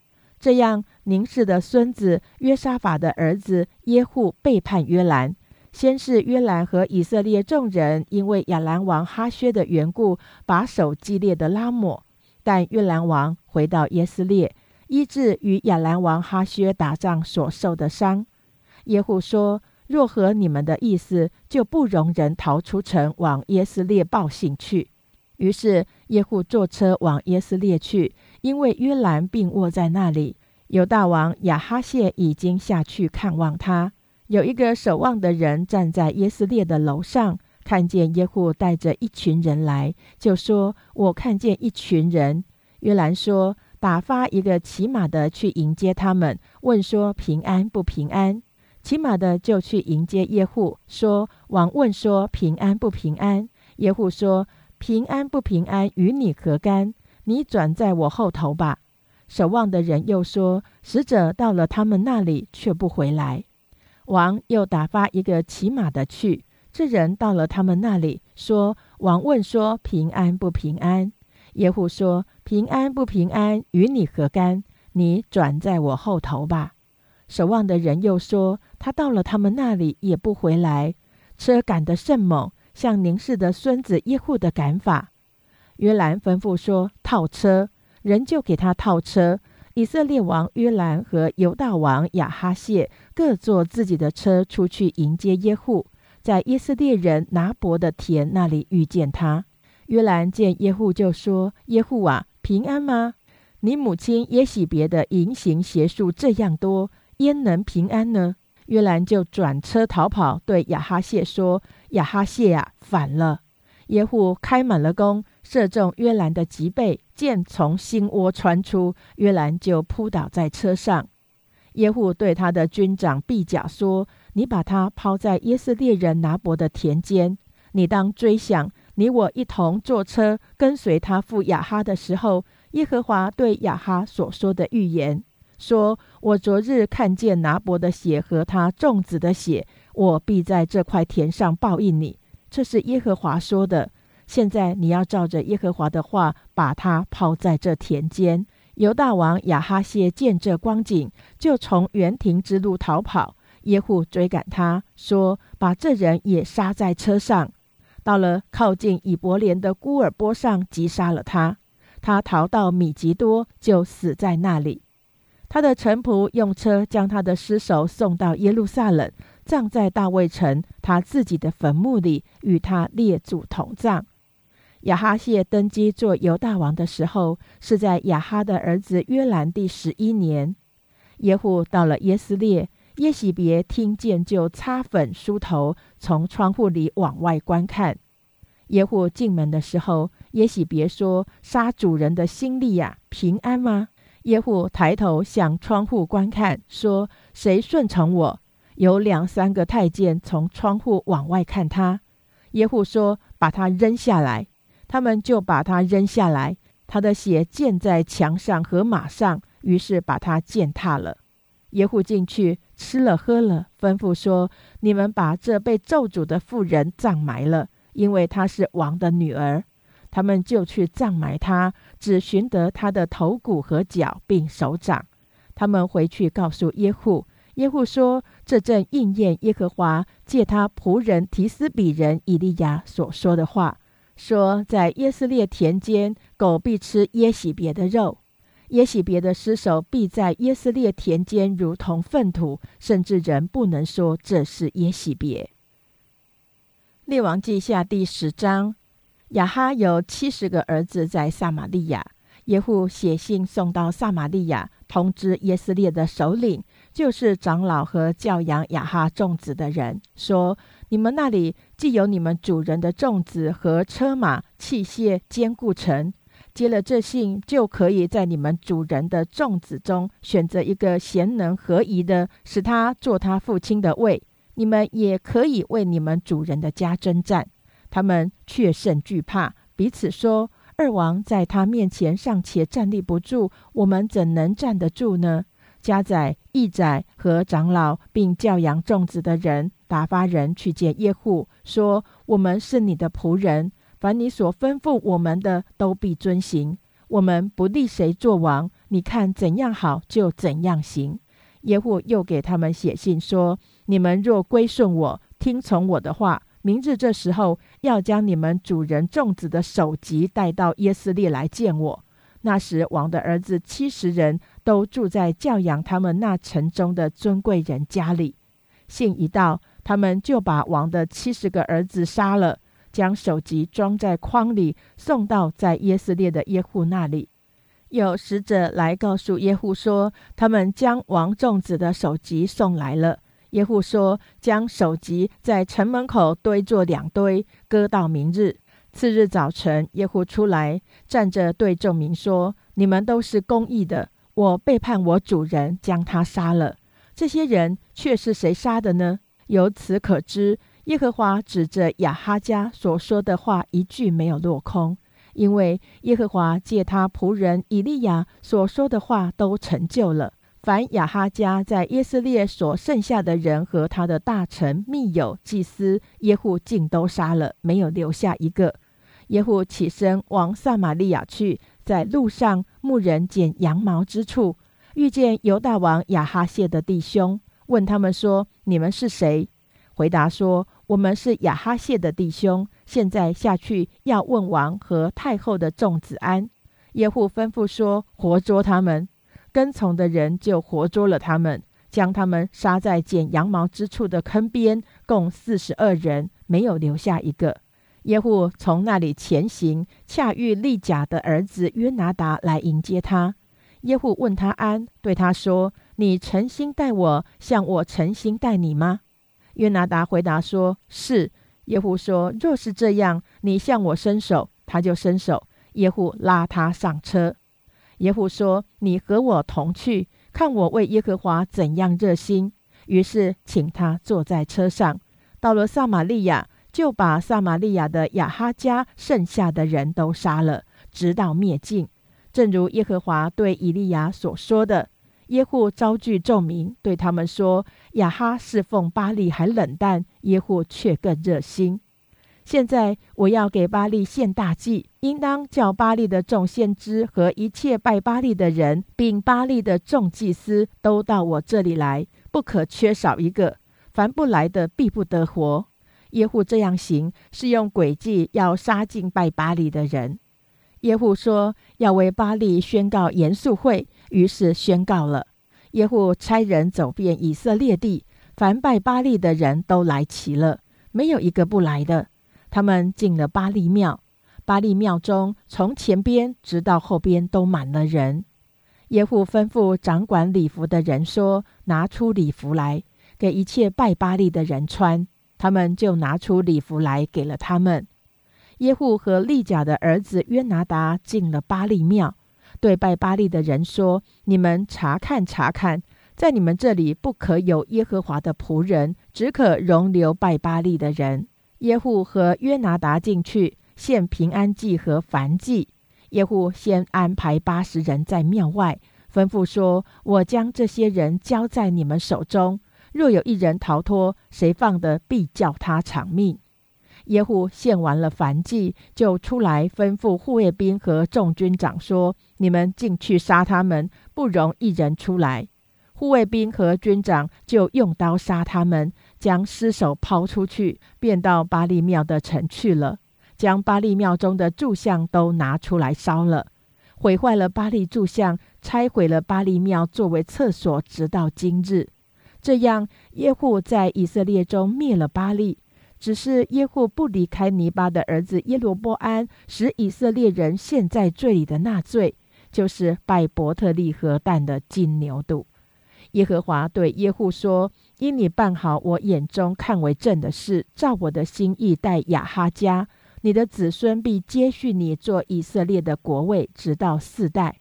[0.41, 5.37] 这样，宁氏的孙子约沙法的儿子耶户背叛约兰。
[5.77, 12.03] 先是约兰和以色列众人因为亚兰王哈薛的缘故，把守激烈的拉抹，
[12.43, 14.57] 但约兰王回到耶斯列。
[14.87, 18.25] 医治与亚兰王哈薛打仗所受的伤。
[18.85, 24.89] 耶户说：“若合你们的意思，就不容人逃出城，往耶斯列报信去。”
[25.37, 30.37] 于是耶户坐车往耶斯列去，因为约兰病卧在那里。
[30.69, 33.93] 犹大王亚哈谢已经下去看望他。
[34.29, 42.45] 有一个守望的人站在耶斯列的楼上，看见耶户带着一群人来，就说：“我看见一群人。”
[42.81, 43.57] 约兰说。
[43.79, 48.43] 打发一个骑马的去迎接他们，问说平安不平安？
[48.83, 53.49] 骑马的就去迎接耶户，说王问说平安不平安？
[53.77, 56.95] 耶户说平安不平安与你何干？
[57.25, 58.79] 你转在我后头吧。
[59.29, 63.45] 守望的人又说使者到了他们那里，却不回来。
[64.07, 71.12] 王又打发一个骑马的去，这人到了他们那里，说王问说平安不平安？
[71.55, 72.27] 耶户说。
[72.49, 74.62] 平安不平安，与你何干？
[74.92, 76.75] 你转在我后头吧。
[77.27, 80.95] 守望的人又说：“他到了他们那里，也不回来。
[81.37, 85.11] 车赶得甚猛，像宁氏的孙子耶户的赶法。”
[85.79, 87.69] 约兰吩咐说：“套车。”
[88.03, 89.40] 人就给他套车。
[89.77, 95.85] 以色列王约兰和犹大王亚哈谢各坐自己的车出去迎接耶户，
[96.23, 99.45] 在耶色列人拿伯的田那里遇见他。
[99.89, 103.17] 约兰见耶户，就说：“耶户啊！”平安吗？
[103.61, 108.37] 你母亲耶喜别的淫行邪术这样多，焉能平安呢？
[108.69, 111.62] 约兰就转车逃跑，对亚哈谢说
[111.93, 113.43] ：“亚哈谢啊，反了！”
[113.89, 121.07] 耶户开满了弓，射中约兰的脊背，箭从心窝穿出，约兰就扑倒在车上。
[121.75, 127.39] 耶户对他的军长毕甲说：“你把他抛在耶斯列人拿伯的田间，
[127.73, 135.23] 你当追想。”你我一同坐车跟随他赴雅哈的时候，耶和华对雅哈所说的预言
[135.59, 142.18] 说：“我昨日看见拿伯的血和他粽子的血，我必在这块田上报应你。”
[142.51, 143.91] 这是耶和华说的。
[144.27, 148.47] 现在你要照着耶和华的话，把他抛在这田间。
[148.74, 153.37] 犹大王亚哈谢见这光景，就从园亭之路逃跑。
[153.62, 157.51] 耶户追赶他，说：“把这人也杀在车上。”
[158.05, 161.57] 到了靠近以伯莲的孤尔波上，击杀了他。
[162.01, 164.83] 他逃到米吉多，就死在那里。
[165.49, 169.11] 他的臣仆用车将他的尸首送到耶路撒冷，
[169.45, 174.05] 葬在大卫城他自己的坟墓里，与他列祖同葬。
[174.87, 180.55] 亚哈谢登基做犹大王的时候，是在亚哈的儿子约兰第十一年。
[181.18, 182.68] 耶户到了耶斯列，
[182.99, 187.99] 耶喜别听见就擦粉梳头，从窗户里往外观看。
[188.68, 193.89] 耶户进门的时候，耶喜别说：“杀主人的心力呀，平安吗？”
[194.22, 198.41] 耶户抬头向窗户观看，说：“谁顺从我？”
[198.76, 202.03] 有两三个太监从窗户往外看他。
[202.53, 204.47] 耶户说：“把他扔下来。”
[204.89, 206.57] 他们就把他扔下来，
[206.87, 211.18] 他的血溅在墙上和马上，于是把他践踏了。
[211.70, 219.62] 耶户进去吃了喝了，吩咐说：“你们把这被咒诅的妇人葬埋了，因为她是王的女儿。”
[220.11, 225.05] 他们就去葬埋她，只寻得她的头骨和脚，并手掌。
[225.55, 227.26] 他们回去告诉耶户，
[227.57, 233.76] 耶户说：“这正应验耶和华借他仆人提斯比人以利亚所说的话。”
[234.17, 238.19] 说，在耶斯列田间，狗必吃耶喜别的肉；
[238.71, 245.51] 耶喜别的尸首必在耶斯列田间，如同粪土，甚至人不能说这是耶喜别。
[247.05, 248.75] 列王记下第十章，
[249.29, 252.05] 亚哈有七十个儿子在撒玛利亚，
[252.47, 260.57] 耶户写信送到撒玛利亚，通知耶斯列的首领，就是长老和教养亚哈众子的人，说。
[260.89, 266.12] 你们那里既有你们主人的粽子和车马器械坚固城，
[266.55, 274.22] 接了这信，就可以在你们主人的粽子中选择一个贤能合宜的，使他做他父亲的位。
[274.55, 277.47] 你们也可以为你们主人的家征战。
[277.91, 285.45] 他们却甚惧怕，彼此说：“二王在他面前尚且站立不住，我们怎能站得住呢？”
[285.83, 296.76] 家宰、义宰和长老，并教养众子的人，打发人去见耶户，说：“我们是你的仆人，凡你所吩咐我们的，都必遵行。
[297.09, 301.18] 我们不立谁做王，你看怎样好，就怎样行。”
[301.62, 312.05] 耶户又给他们写信说：“你们若归顺我，听从我的话，明日这时候要将你们主人众子的首级带到耶斯列来见我。
[312.43, 318.34] 那时王的儿子七十人。”都住在教养他们那城中的尊贵人家里。
[318.89, 322.59] 信一到，他们就把王的七十个儿子杀了，
[322.91, 327.28] 将首级装在筐里，送到在耶斯列的耶户那里。
[327.91, 333.20] 有使者来告诉耶户说，他们将王众子的首级送来了。
[333.51, 338.57] 耶户说，将首级在城门口堆作两堆，搁到明日。
[338.93, 346.74] 次日早晨，耶户出来，站着对众民说：“你们都是公义的。”我背叛我主人，将他杀了。
[347.14, 349.20] 这些人却是谁杀的呢？
[349.47, 354.97] 由此可知，耶和华指着亚哈家所说的话一句没有落空，
[355.34, 360.32] 因为耶和华借他仆人以利亚所说的话都成就了。
[360.62, 368.74] 凡亚哈家在耶斯列所剩下的人和他的大臣、密友、祭司耶户，竟都杀了，没有留下一个。
[369.28, 371.61] 耶户起身往撒玛利亚去。
[371.84, 374.57] 在路上，牧人剪羊毛之处，
[374.94, 379.49] 遇见犹大王亚哈谢的弟兄，问他们说：“你们是谁？”
[379.95, 386.51] 回答说：“我们是亚哈谢的弟兄，现在下去要问王和太后的众子安。”
[386.93, 389.09] 耶户吩咐说：“活捉他们。”
[389.53, 397.57] 跟从的人就活捉了他们，将他们杀在剪羊毛之处的坑边，共四十二人，没有留下一个。
[398.03, 403.35] 耶户从那里前行，恰遇利甲的儿子约拿达来迎接他。
[403.83, 409.01] 耶户问他安，对他说：“你诚心待我，像我诚心待你吗？”
[409.55, 411.30] 约拿达回答说：“是。”
[411.66, 417.34] 耶户说：“若是这样，你向我伸手，他就伸手。”耶户拉他上车。
[417.99, 422.53] 耶户说：“你和我同去，看我为耶和华怎样热心。”
[422.86, 425.01] 于是请他坐在车上，
[425.40, 426.49] 到了撒玛利亚。
[426.72, 431.88] 就把撒玛利亚的亚哈家剩下的人都杀了，直到灭尽。
[432.34, 434.90] 正如耶和华对以利亚所说的，
[435.29, 441.81] 耶户招聚众民，对他们说：“亚哈侍奉巴利还冷淡，耶户却更热心。
[442.45, 453.57] 现在我要给巴利献大祭，应当叫巴利的众先知和一切拜巴利的人，并巴利的众祭司都到我这里来，不可缺少一个。
[453.93, 455.66] 凡不来的，必不得活。”
[456.11, 460.20] 耶户这样行，是用诡计要杀尽拜巴利的人。
[460.83, 465.27] 耶户说要为巴利宣告严肃会，于是宣告了。
[465.73, 468.05] 耶户差人走遍以色列地，
[468.37, 470.61] 凡拜巴利的人都来齐了，
[470.93, 472.09] 没有一个不来的。
[472.51, 474.01] 他们进了巴利庙，
[474.45, 478.25] 巴利庙中从前边直到后边都满了人。
[478.89, 482.83] 耶户吩咐掌管礼服的人说：“拿出礼服来，
[483.19, 487.87] 给一切拜巴利的人穿。”他们就拿出礼服来，给了他们。
[488.59, 492.17] 耶户和利甲的儿子约拿达进了巴利庙，
[492.61, 495.83] 对拜巴利的人说：“你们查看查看，
[496.15, 501.27] 在你们这里不可有耶和华的仆人，只可容留拜巴利的人。”
[501.61, 505.69] 耶户和约拿达进去献平安祭和燔祭。
[506.11, 508.79] 耶户先安排八十人在庙外，
[509.13, 512.61] 吩咐说：“我将这些人交在你们手中，
[512.93, 516.39] 若有一人逃脱，谁放的必叫他偿命。”
[517.07, 525.49] 耶户献完了燔祭，就出来吩咐护卫兵和众军长说：“你们进去杀他们，不容一人出来。”
[525.95, 532.99] 护卫兵和军长就用刀杀他们，将尸首抛出去，便到巴利庙的城去了。
[533.37, 536.47] 将巴利庙中的柱像都拿出来烧了，
[536.97, 541.89] 毁坏了巴利柱像，拆毁了巴利庙作为厕所，直到今日。
[542.43, 545.59] 这样，耶户在以色列中灭了巴利。
[546.07, 552.15] 只是耶户不离开尼巴的儿子耶罗波安，使以色列人陷在罪里的那罪，
[552.53, 555.45] 就是拜伯特利和蛋的金牛犊。
[556.13, 562.87] 耶和华对耶户说：“因你办好我眼中看为正的事，照我的心意待亚哈家。”
[563.23, 567.57] 你的子孙必接续你做以色列的国位，直到四代。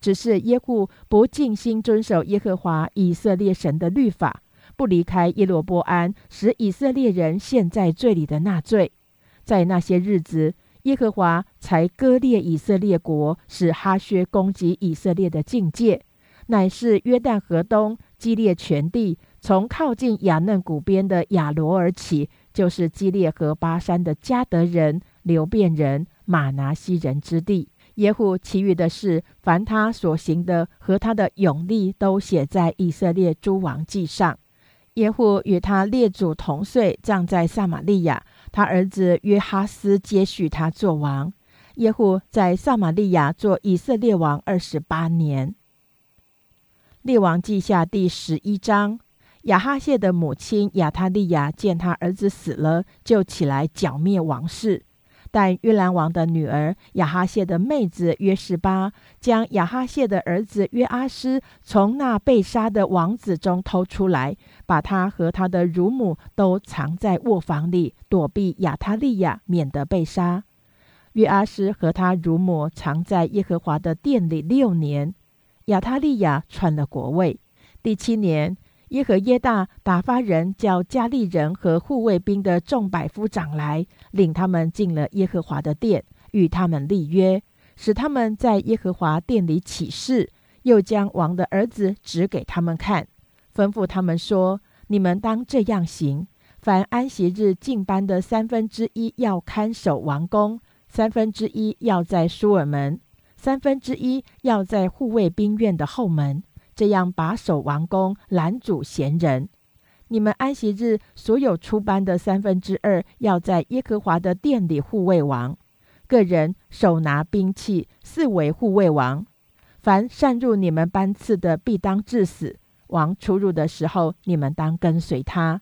[0.00, 4.40] 只是耶户不尽心遵守耶和华以色列神的律法，
[4.78, 8.92] 不离开耶罗波安，使以色列人陷在罪里的那罪。
[9.42, 10.54] 在那些日子，
[10.84, 16.00] 耶和华才割裂以色列国，使哈薛攻击以色列的境界，
[16.46, 22.30] 乃是约旦河东基列全地，从靠近雅嫩谷边的亚罗尔起。
[22.52, 27.68] 就是基列和巴山的加德人、流变人、马拿西人之地。
[27.96, 34.38] 耶户其余的事，凡他所行的和他的勇力，都写在以色列诸王记上。
[34.98, 38.20] 耶户与他列祖同岁，葬在撒玛利亚。
[38.50, 41.32] 他儿子约哈斯接续他做王。
[41.76, 45.54] 耶户在撒玛利亚做以色列王二十八年。
[47.02, 48.98] 列王记下第十一章。
[49.42, 54.84] 亚哈谢的母亲亚他利亚见他儿子死了，就起来剿灭王室。
[55.30, 70.44] 但约兰王的女儿亚哈谢的妹子约示巴将亚哈谢的儿子约阿斯从那被杀的王子中偷出来，把他和他的乳母都藏在卧房里，躲避亚他利亚，免得被杀。
[71.12, 75.14] 约阿斯和他乳母藏在耶和华的殿里六年。
[75.66, 77.38] 亚他利亚篡了国位，
[77.82, 78.56] 第七年。
[78.88, 87.42] 耶和耶大打发人叫加利人和护卫兵的众百夫长来，领他们进了耶和华的殿，与他们立约，
[87.76, 90.30] 使他们在耶和华殿里起誓，
[90.62, 93.06] 又将王的儿子指给他们看，
[93.54, 96.26] 吩咐他们说：“你们当这样行：
[96.60, 100.58] 凡安息日进班的三分之一要看守王宫，
[100.88, 102.98] 三分之一要在舒尔门，
[103.36, 106.42] 三分之一要在护卫兵院的后门。”
[106.78, 109.48] 这样把守王宫，拦阻闲人。
[110.06, 115.58] 你们安息日所有出班的三分之二，要在耶和华的殿里护卫王。
[116.06, 119.26] 个人手拿兵器，四围护卫王。
[119.80, 122.60] 凡擅入你们班次的，必当致死。
[122.86, 125.60] 王出入的时候，你们当跟随他。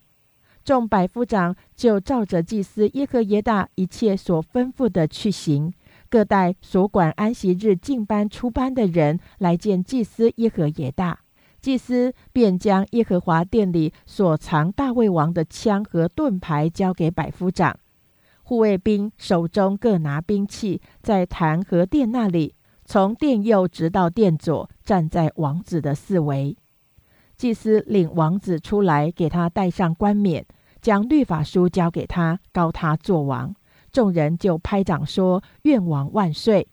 [0.63, 5.73] 众百夫长就照着祭司耶和耶大一切所吩咐的去行。
[6.09, 11.21] 各代所管安息日进班出班的人来见祭司耶和耶大，
[11.61, 17.77] 祭司便将耶和华殿里所藏大卫王的枪和盾牌交给百夫长，
[18.43, 22.55] 护卫兵手中各拿兵器，在坛和殿那里，
[22.85, 26.57] 从殿右直到殿左，站在王子的四围。
[27.37, 30.47] 祭司领王子出来，给他戴上冠冕，
[30.81, 33.55] 将律法书交给他，告他做王。
[33.97, 36.69] 众人就拍掌说：“愿王万岁！”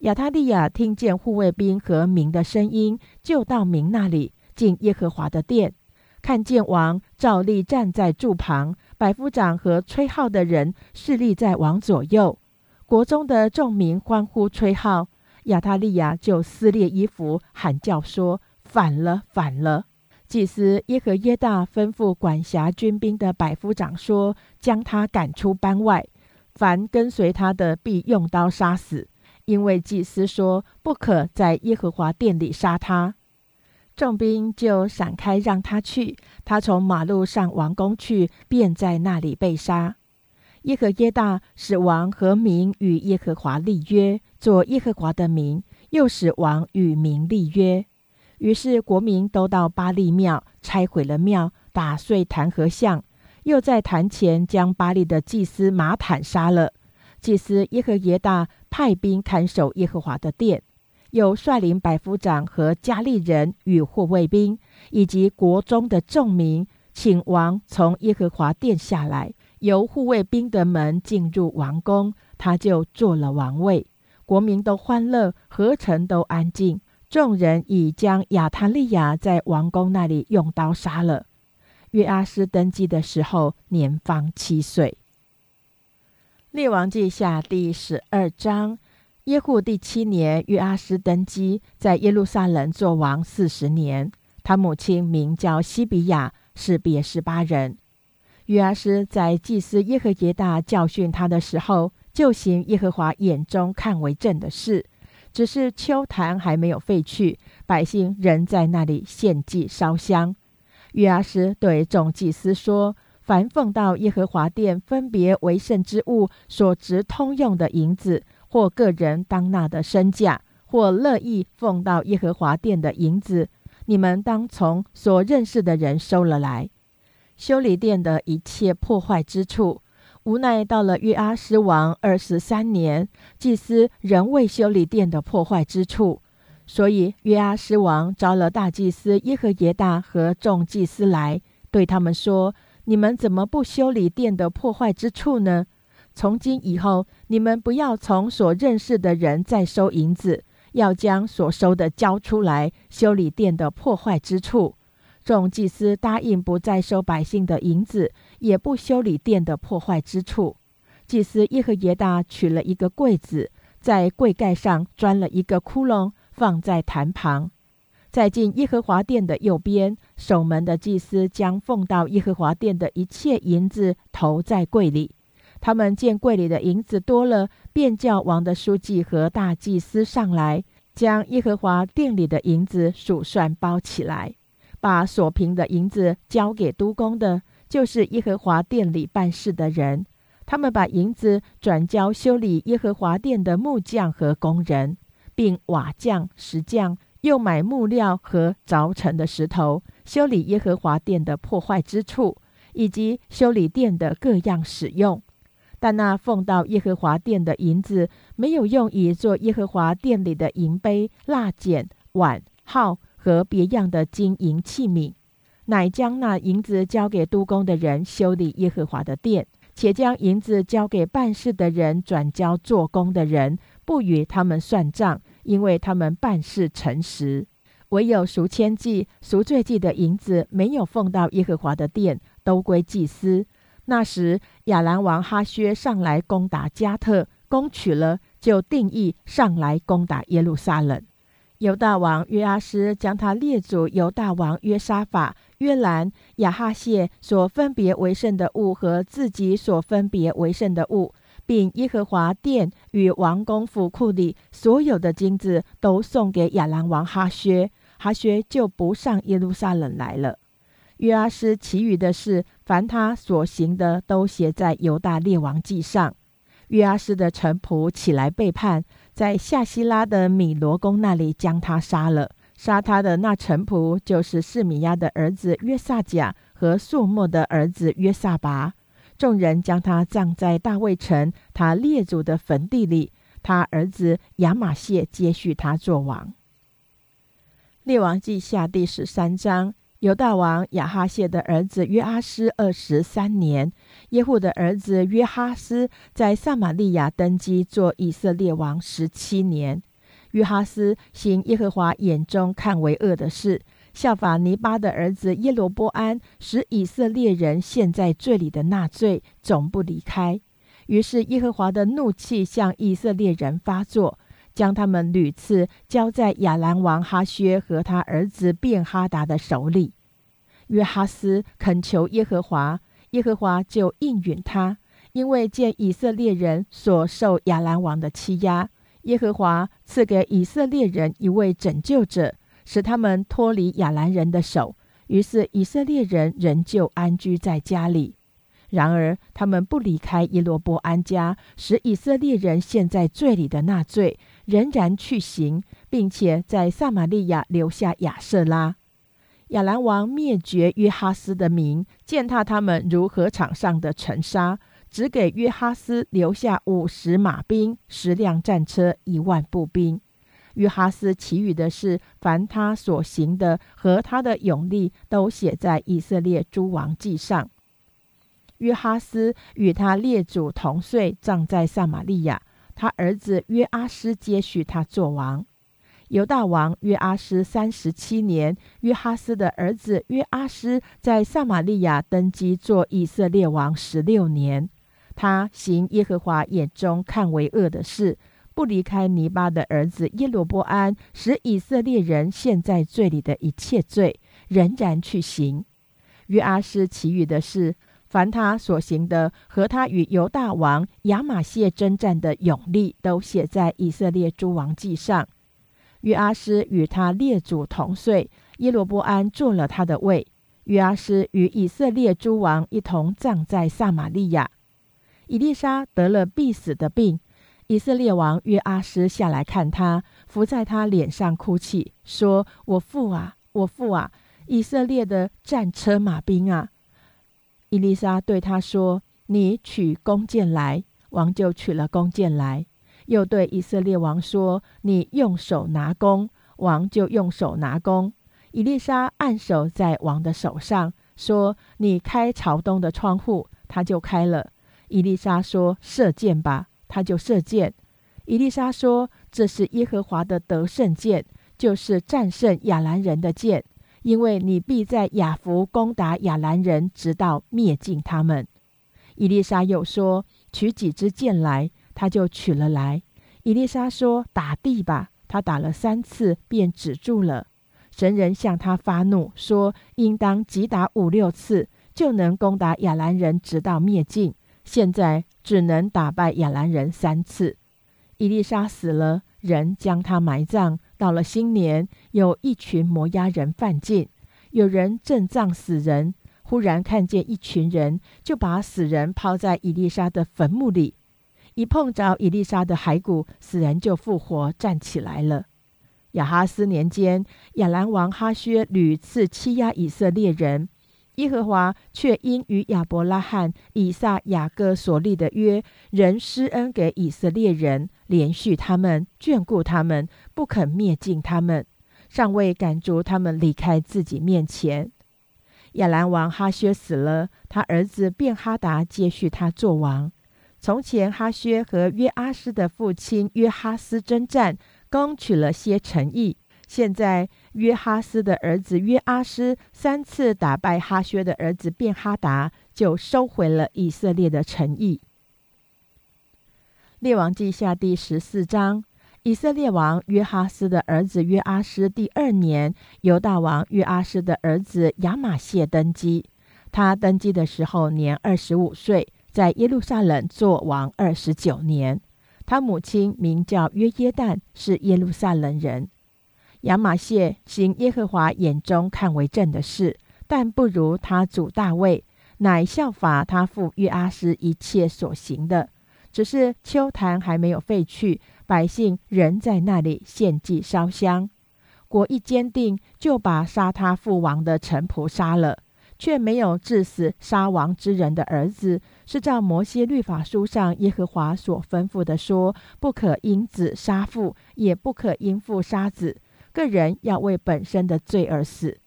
[0.00, 5.74] 亚他利亚听见护卫兵和民的声音，就到民那里进耶和华的殿，
[6.22, 12.38] 看见王照例站在柱旁，百夫长和吹号的人侍立在王左右。
[12.86, 15.08] 国中的众民欢呼吹号，
[15.42, 19.84] 亚他利亚就撕裂衣服，喊叫说：“反了，反了！”
[20.26, 26.02] 祭司耶和耶大吩咐管辖军兵的百夫长说：“将他赶出班外。”
[26.54, 29.08] 凡跟随他的，必用刀杀死，
[29.44, 33.14] 因为祭司说不可在耶和华殿里杀他。
[33.96, 36.16] 众兵就闪开，让他去。
[36.44, 39.96] 他从马路上王宫去，便在那里被杀。
[40.62, 47.84] 耶和耶大使王和民与耶和华立约，做耶和华的民；又使王与民立约。
[48.38, 53.04] 于是国民都到巴利庙，拆毁了庙，打碎坛和像，
[53.44, 56.72] 又在坛前将巴利的祭司马坦杀了。
[57.20, 60.62] 祭司耶和耶大派兵看守耶和华的殿，
[61.12, 64.58] 又率领百夫长和加利人与护卫兵，
[64.90, 73.86] 以及国中的众民，请王从耶和华殿下来，由护卫兵的门进入王宫，他就做了王位。
[74.26, 76.80] 国民都欢乐，何城都安静。
[77.08, 81.26] 众人已将亚他利亚在王宫那里用刀杀了。
[81.94, 84.98] 约阿斯登基的时候，年方七岁。
[86.50, 88.76] 列王记下第十二章，
[89.24, 94.10] 耶户第七年，约阿斯登基，在耶路撒冷作王四十年。
[94.42, 97.78] 他母亲名叫西比亚，是别十八人。
[98.46, 104.84] 约阿斯在祭司耶和耶大教训他的时候，就行耶和华眼中看为正的事，
[105.32, 110.34] 只是秋坛还没有废去，百姓仍在那里献祭烧香。
[110.94, 112.96] 约阿斯对众祭司说。
[113.26, 123.48] 凡奉到耶和华殿分别为圣之物所值通用的银子，或个人当纳的身价，或乐意奉到耶和华殿的银子，
[123.86, 126.68] 你们当从所认识的人收了来。
[127.34, 129.80] 修理殿的一切破坏之处，
[130.24, 136.20] 无奈到了约阿斯王二十三年，祭司仍未修理殿的破坏之处，
[136.66, 141.40] 所以约阿斯王招了大祭司耶和耶大和众祭司来，
[141.70, 142.54] 对他们说。
[142.86, 145.64] 你们怎么不修理殿的破坏之处呢？
[146.14, 154.74] 从今以后，你们不要从所认识的人再收银子，要将所收的交出来修理殿的破坏之处。
[155.24, 160.58] 众祭司答应不再收百姓的银子，也不修理殿的破坏之处。
[161.06, 163.50] 祭司耶和耶大取了一个柜子，
[163.80, 167.50] 在柜盖上钻了一个窟窿，放在坛旁。
[168.10, 175.14] 在进耶和华殿的右边，守门的祭司将奉到耶和华殿的一切银子投在柜里。
[175.60, 180.62] 他们见柜里的银子多了，便叫王的书记和大祭司上来，
[180.94, 184.34] 将耶和华殿里的银子数算包起来，
[184.78, 190.04] 把所凭的银子交给督工的，就是耶和华殿里办事的人。
[190.46, 194.98] 他们把银子转交修理耶和华殿的木匠和工人，
[195.34, 196.96] 并瓦匠、石匠。
[197.22, 202.36] 又买木料和凿成的石头，修理耶和华殿的破坏之处，
[202.74, 205.22] 以及修理殿的各样使用。
[205.78, 215.14] 但那奉到耶和华殿的银子，没有用以做耶和华殿里的银杯、蜡剪、碗、号和别样的金银器皿，
[215.64, 225.20] 乃将那银子交给督工的人修理耶和华的殿，且将银子交给办事的人转交做工的人，不与他们算账。
[225.44, 227.46] 因为他们办事诚实，
[227.90, 233.44] 唯有赎千祭、赎罪祭的银子没有奉到耶和华的殿，都归祭司。
[233.84, 241.02] 那时亚兰王哈薛上来攻打加特，攻取了，就定义上来攻打耶路撒冷。
[241.58, 251.12] 犹大王约阿斯将他列祖犹大王约沙法、约兰、亚哈谢所分别为圣的物和自己所分别为圣的物。
[251.46, 260.38] 并耶和华殿与王宫府库里所有的金子都送给亚兰王哈薛，哈薛就不上耶路撒冷来了。
[260.98, 266.14] 约阿斯其余的事，凡他所行的，都写在犹大列王记上。
[266.68, 268.82] 约阿斯的臣仆起来背叛，
[269.12, 272.30] 在夏希拉的米罗宫那里将他杀了。
[272.56, 278.72] 杀他的那臣仆就是示米亚的儿子约萨甲和素莫的儿子约萨拔。
[279.16, 283.12] 众人将他葬在大卫城他列祖的坟地里，
[283.42, 286.32] 他儿子亚玛谢接续他做王。
[287.84, 293.72] 列王记下第十三章，犹大王亚哈谢的儿子约阿斯二十三年，
[294.10, 299.82] 耶户的儿子约哈斯在撒玛利亚登基做以色列王十七年。
[300.32, 303.60] 约哈斯行耶和华眼中看为恶的事。
[303.94, 310.40] 效法尼巴的儿子耶罗波安，使以色列人陷在罪里的纳罪，总不离开。
[310.88, 314.18] 于是耶和华的怒气向以色列人发作，
[314.52, 319.94] 将他们屡次交在亚兰王哈薛和他儿子便哈达的手里。
[320.66, 322.80] 约哈斯恳求耶和华，
[323.10, 324.76] 耶和华就应允他，
[325.12, 328.68] 因为见以色列人所受亚兰王的欺压，
[329.02, 332.34] 耶和华赐给以色列人一位拯救者。
[332.64, 338.16] 使他们脱离亚兰人的手，于是以色列人仍旧安居在家里。
[338.70, 348.74] 然而，他们不离开耶罗波安家，使以色列人陷在罪里的那罪，仍然去行，并且在撒玛利亚留下亚瑟拉。
[349.48, 354.58] 亚兰王灭绝约哈斯的民，践踏他们如禾场上的尘沙，
[354.90, 360.00] 只给约哈斯留下五十马兵、十辆战车、一万步兵。
[360.54, 367.48] 约哈斯其余的事，凡他所行的和他的勇力，都写在以色列诸王记上。
[368.58, 372.40] 约哈斯与他列祖同岁，葬在撒玛利亚。
[372.74, 375.44] 他儿子约阿斯接续他做王。
[376.08, 384.68] 犹大王约阿斯三十七年，约哈斯的儿子约阿斯在撒玛利亚登基做以色列王十六年。
[385.16, 388.18] 他行耶和华眼中看为恶的事，
[388.54, 395.64] 不离开尼巴的儿子耶罗波安使以色列人陷在罪里的一切罪，仍然去行。
[396.28, 397.74] 约阿斯其余的事。
[398.06, 405.26] 凡他所行的和他与犹大王亚玛谢征战的勇力，都写在以色列诸王记上。
[406.02, 410.24] 约阿斯与他列祖同岁，耶罗波安做了他的位。
[410.64, 414.48] 约阿斯与以色列诸王一同葬在撒玛利亚。
[415.26, 417.18] 以利沙得了必死的病，
[417.66, 424.10] 以色列王约阿斯下来看他，伏在他脸上哭泣，说：“我父啊，我父啊，
[424.46, 426.68] 以色列的战车马兵啊！”
[427.70, 432.66] 伊丽莎对他说：“你取弓箭来。”王就取了弓箭来，
[433.06, 438.12] 又对以色列王说：“你用手拿弓。”王就用手拿弓。
[438.50, 444.50] 伊丽莎按手在王的手上，说：“你开朝东的窗户。”他就开了。
[444.88, 447.74] 伊丽莎说：“射箭吧。”他就射箭。
[448.26, 451.24] 伊丽莎说：“这是耶和华的得胜箭，
[451.58, 453.64] 就是战胜亚兰人的箭。”
[454.02, 458.46] 因为你必在亚弗攻打亚兰人，直到灭尽他们。
[459.16, 463.02] 伊丽莎又说：“取几支箭来。”他就取了来。
[463.42, 467.48] 伊丽莎说：“打地吧。”他打了三次，便止住了。
[467.90, 474.32] 神人向他发怒，说：“应当击打五六次，就能攻打亚兰人，直到灭尽。
[474.62, 477.56] 现在只能打败亚兰人三次。”
[478.18, 480.78] 伊丽莎死了，人将他埋葬。
[480.96, 484.08] 到了新年，有一群摩押人犯境，
[484.50, 486.14] 有人正葬死人，
[486.44, 490.94] 忽然看见一群人，就把死人抛在伊丽莎的坟墓里。
[491.54, 495.46] 一碰着伊丽莎的骸骨，死人就复活站起来了。
[496.12, 497.24] 亚哈斯年间，
[497.54, 500.68] 亚兰王哈薛屡次欺压以色列人。
[501.16, 511.64] 耶和华却因与亚伯拉罕、以撒、雅各所立的约，仍施恩给以色列人，连续他们，眷顾他们，不肯灭尽他们，
[512.08, 514.90] 尚未赶逐他们离开自己面前。
[515.72, 520.12] 亚兰王哈薛死了，他儿子便哈达接续他做王。
[520.60, 524.56] 从前哈薛和约阿斯的父亲约哈斯征战，
[524.90, 526.36] 攻取了些城邑。
[526.66, 535.00] 现在约哈斯的儿子约阿斯三次打败哈薛的儿子便哈达，就收回了以色列的诚意。
[537.00, 538.82] 列王记下第十四章，
[539.24, 546.24] 以色列王约哈斯的儿子约阿斯第二年，犹大王约阿斯的儿子亚玛谢登基。
[546.72, 552.00] 他登基的时候年二十五岁，在耶路撒冷做王二十九年。
[552.46, 555.88] 他母亲名叫约耶旦，是耶路撒冷人。
[556.64, 562.02] 亚玛谢行耶和华眼中看为正的事，但不如他主大卫，
[562.38, 565.68] 乃效法他父约阿斯一切所行的。
[566.10, 571.28] 只是秋坛还没有废去，百姓仍在那里献祭烧香。
[571.86, 575.58] 国一坚定，就把杀他父王的臣仆杀了，
[575.98, 578.80] 却没有致死杀王之人的儿子。
[579.04, 586.16] 是照摩西律法书上耶和华所吩咐的说：不可因子杀父，也不可因父杀子。
[586.54, 588.78] 个人要为本身的罪而死。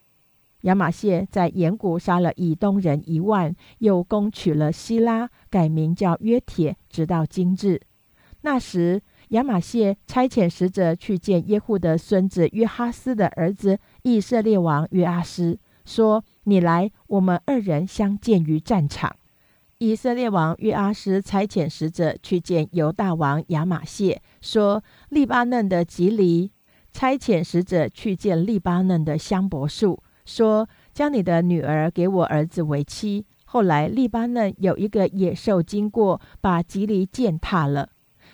[0.61, 7.82] 亚玛谢在岩谷杀了以东人一万，又攻取了希拉，改名叫约铁，直到今日。
[8.41, 19.15] 那时，亚玛谢差遣使者去见耶户的孙子约哈斯的儿子以色列王约阿斯，说：“你来，我们二人相见于战场。”
[19.80, 26.51] 以色列王约阿斯差遣使者去见犹大王亚玛谢，说：“利巴嫩的吉黎。”
[26.97, 37.89] 差遣使者去见利巴嫩的香柏树，说：“将你的女儿给我儿子为妻。”后来利巴嫩有一个野兽经过，把吉利践踏了。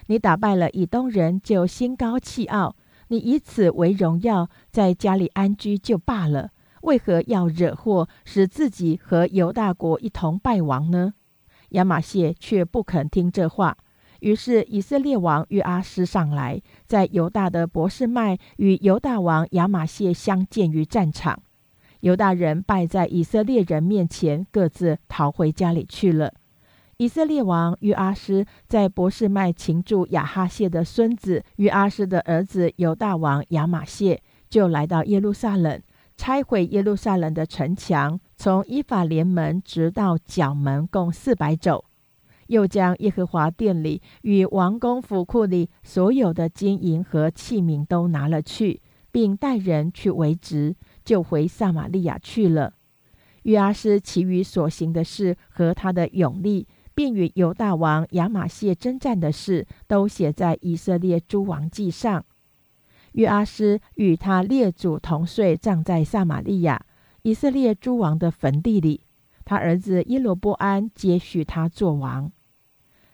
[0.08, 2.78] 你打败了以东人，就心高气傲，
[3.10, 6.52] 你以此为荣耀，在家里安居就罢了。
[6.84, 11.16] 为何要惹祸，使自己和犹大国一同败亡呢？
[11.72, 13.76] 亚玛谢却不肯听这话。
[14.24, 21.38] 于是以色列王约阿斯上来，在犹大的博士麦与犹大王亚玛谢相见于战场。
[22.00, 26.34] 犹大人败在以色列人面前，各自逃回家里去了。
[26.96, 35.82] 以色列王约阿斯在博士麦擒住亚哈谢的孙子约阿斯的儿子犹大王亚玛谢，就来到耶路撒冷，
[36.16, 41.84] 拆毁耶路撒冷的城墙，从伊法连门直到角门，共四百肘。
[42.48, 48.82] 又将耶和华殿里与王宫府库里所有的金银和器皿都拿了去，
[49.12, 52.74] 并带人去为职，就回撒玛利亚去了。
[53.44, 56.68] 约阿斯其余所行的事和他的勇力。
[56.96, 62.24] 并与犹大王亚玛谢征战的事，都写在以色列诸王记上。
[63.14, 66.86] 约阿斯与他列祖同睡，葬在撒玛利亚
[67.24, 69.02] 以色列诸王的坟地里。
[69.46, 72.32] 他儿子耶罗波安接续他做王。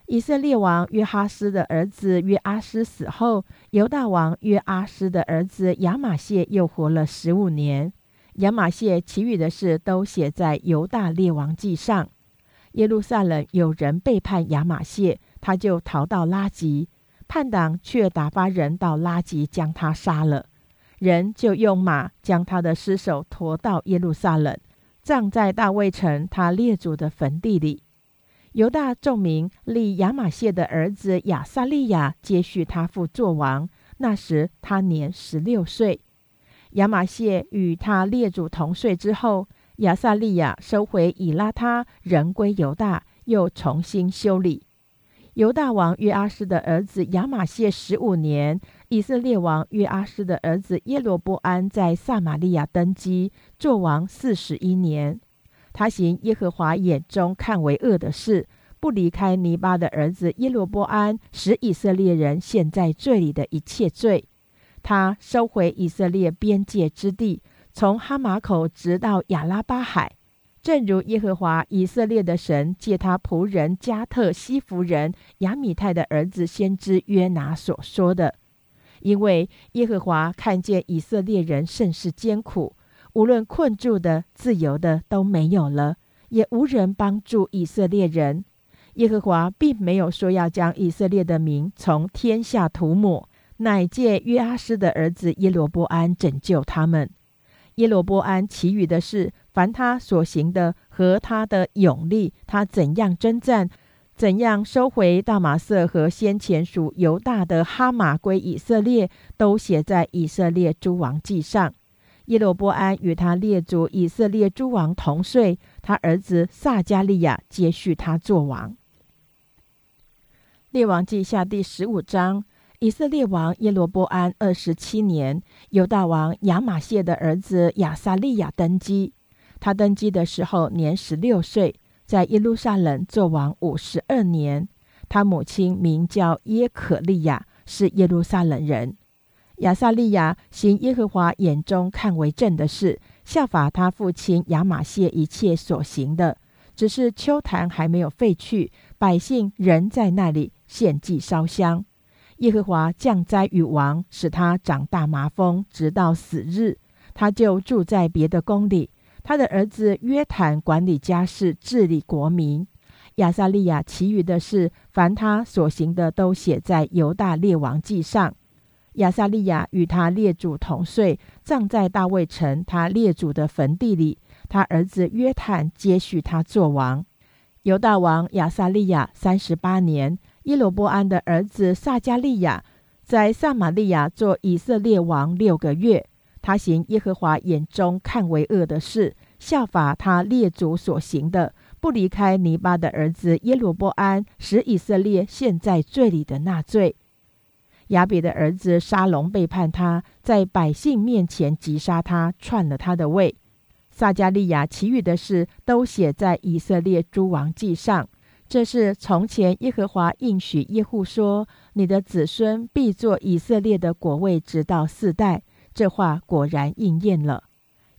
[0.07, 7.93] 以色列王约哈斯的儿子约阿斯死后，犹大王约阿斯的儿子亚玛谢又活了十五年。
[8.35, 12.09] 亚玛谢其余的事都写在犹大列王记上。
[12.73, 16.87] 耶路撒冷有人背叛亚玛谢，他就逃到拉吉，
[17.27, 20.45] 叛党却打发人到拉吉将他杀了。
[20.97, 24.57] 人就用马将他的尸首驮到耶路撒冷，
[25.09, 27.81] 葬在大卫城他列祖的坟地里。
[28.51, 35.99] 犹大众民立亚玛谢的儿子亚撒利亚接续他父作王，那时他年十六岁。
[36.73, 39.47] 亚玛谢与他列祖同岁之后。
[39.77, 44.67] 亚萨利亚收回以拉他，人归犹大，又重新修理。
[45.35, 48.59] 犹大王约阿斯的儿子亚玛谢十五年，
[48.89, 55.19] 以色列王约阿斯的儿子耶罗波安在撒玛利亚登基，做王四十一年。
[55.71, 58.47] 他行耶和华眼中看为恶的事，
[58.79, 64.25] 不离开尼巴的儿子耶罗波安使以色列人陷在罪里的一切罪。
[64.81, 67.41] 他收回以色列边界之地。
[67.71, 70.11] 从哈马口直到亚拉巴海，
[70.69, 78.35] 正如耶和华以色列的神借他仆人加特西弗人亚米泰的儿子先知约拿所说的。
[78.99, 82.75] 因为耶和华看见以色列人甚是艰苦，
[83.13, 85.95] 无论困住的、自由的都没有了，
[86.29, 88.45] 也无人帮助以色列人。
[88.93, 97.09] 耶和华并没有说要将以色列的名从天下涂抹，乃借约阿斯的儿子耶罗波安拯救他们。
[97.75, 103.69] 耶罗波安其余的事，凡他所行的和他的勇力，他怎样征战，
[104.15, 111.73] 怎样收回大马色和先前属犹大的哈马归以色列，都写在以色列诸王记上。
[112.27, 118.73] 耶罗波安与他列祖以色列诸王同岁，他儿子撒加利亚接续他做王。
[120.71, 122.45] 列王记下第十五章。
[122.79, 125.41] 以色列王耶罗波安二十七年，
[125.71, 129.11] 犹大王亚玛谢的儿子亚撒利亚登基。
[129.59, 134.67] 他登基的时候年十六岁，在耶路撒冷做王五十二年。
[135.07, 138.95] 他母亲名叫耶可利亚，是耶路撒冷人。
[139.57, 146.37] 亚撒利亚行耶和华眼中看为正的事，效法他父亲亚玛谢一切所行的。
[146.75, 151.83] 只是秋坛还没有废去，百姓仍在那里献祭烧香。
[152.37, 156.77] 耶和华降灾于王，使他长大麻风，直到死日，
[157.13, 158.89] 他就住在别的宫里。
[159.29, 162.65] 他的儿子约坦管理家事，治理国民。
[163.17, 168.33] 亚撒利亚其余的事，凡他所行的，都写在犹大列王记上。
[168.93, 174.17] 亚撒利亚与他列祖同岁，葬在大卫城他列祖的坟地里。
[174.47, 177.05] 他儿子约坦接续他做王。
[177.61, 180.17] 犹大王亚撒利亚三十八年。
[180.45, 182.63] 耶罗波安的儿子撒加利亚
[183.03, 186.08] 在撒玛利亚做以色列王六个月，
[186.41, 196.95] 他行耶和华眼中看为恶的事，效法他列祖所行的，不离开尼巴的儿子耶罗波安，使以色列陷在罪里的那罪。
[197.87, 203.35] 亚比的儿子沙龙背叛他，在百姓面前击杀他，篡了他的位。
[203.89, 208.07] 撒加利亚其余的事都写在以色列诸王记上。
[208.47, 215.43] 这是从前耶和华应许耶户说：“你的子孙必做以色列的国位，直到四代。”
[215.73, 217.43] 这话果然应验了。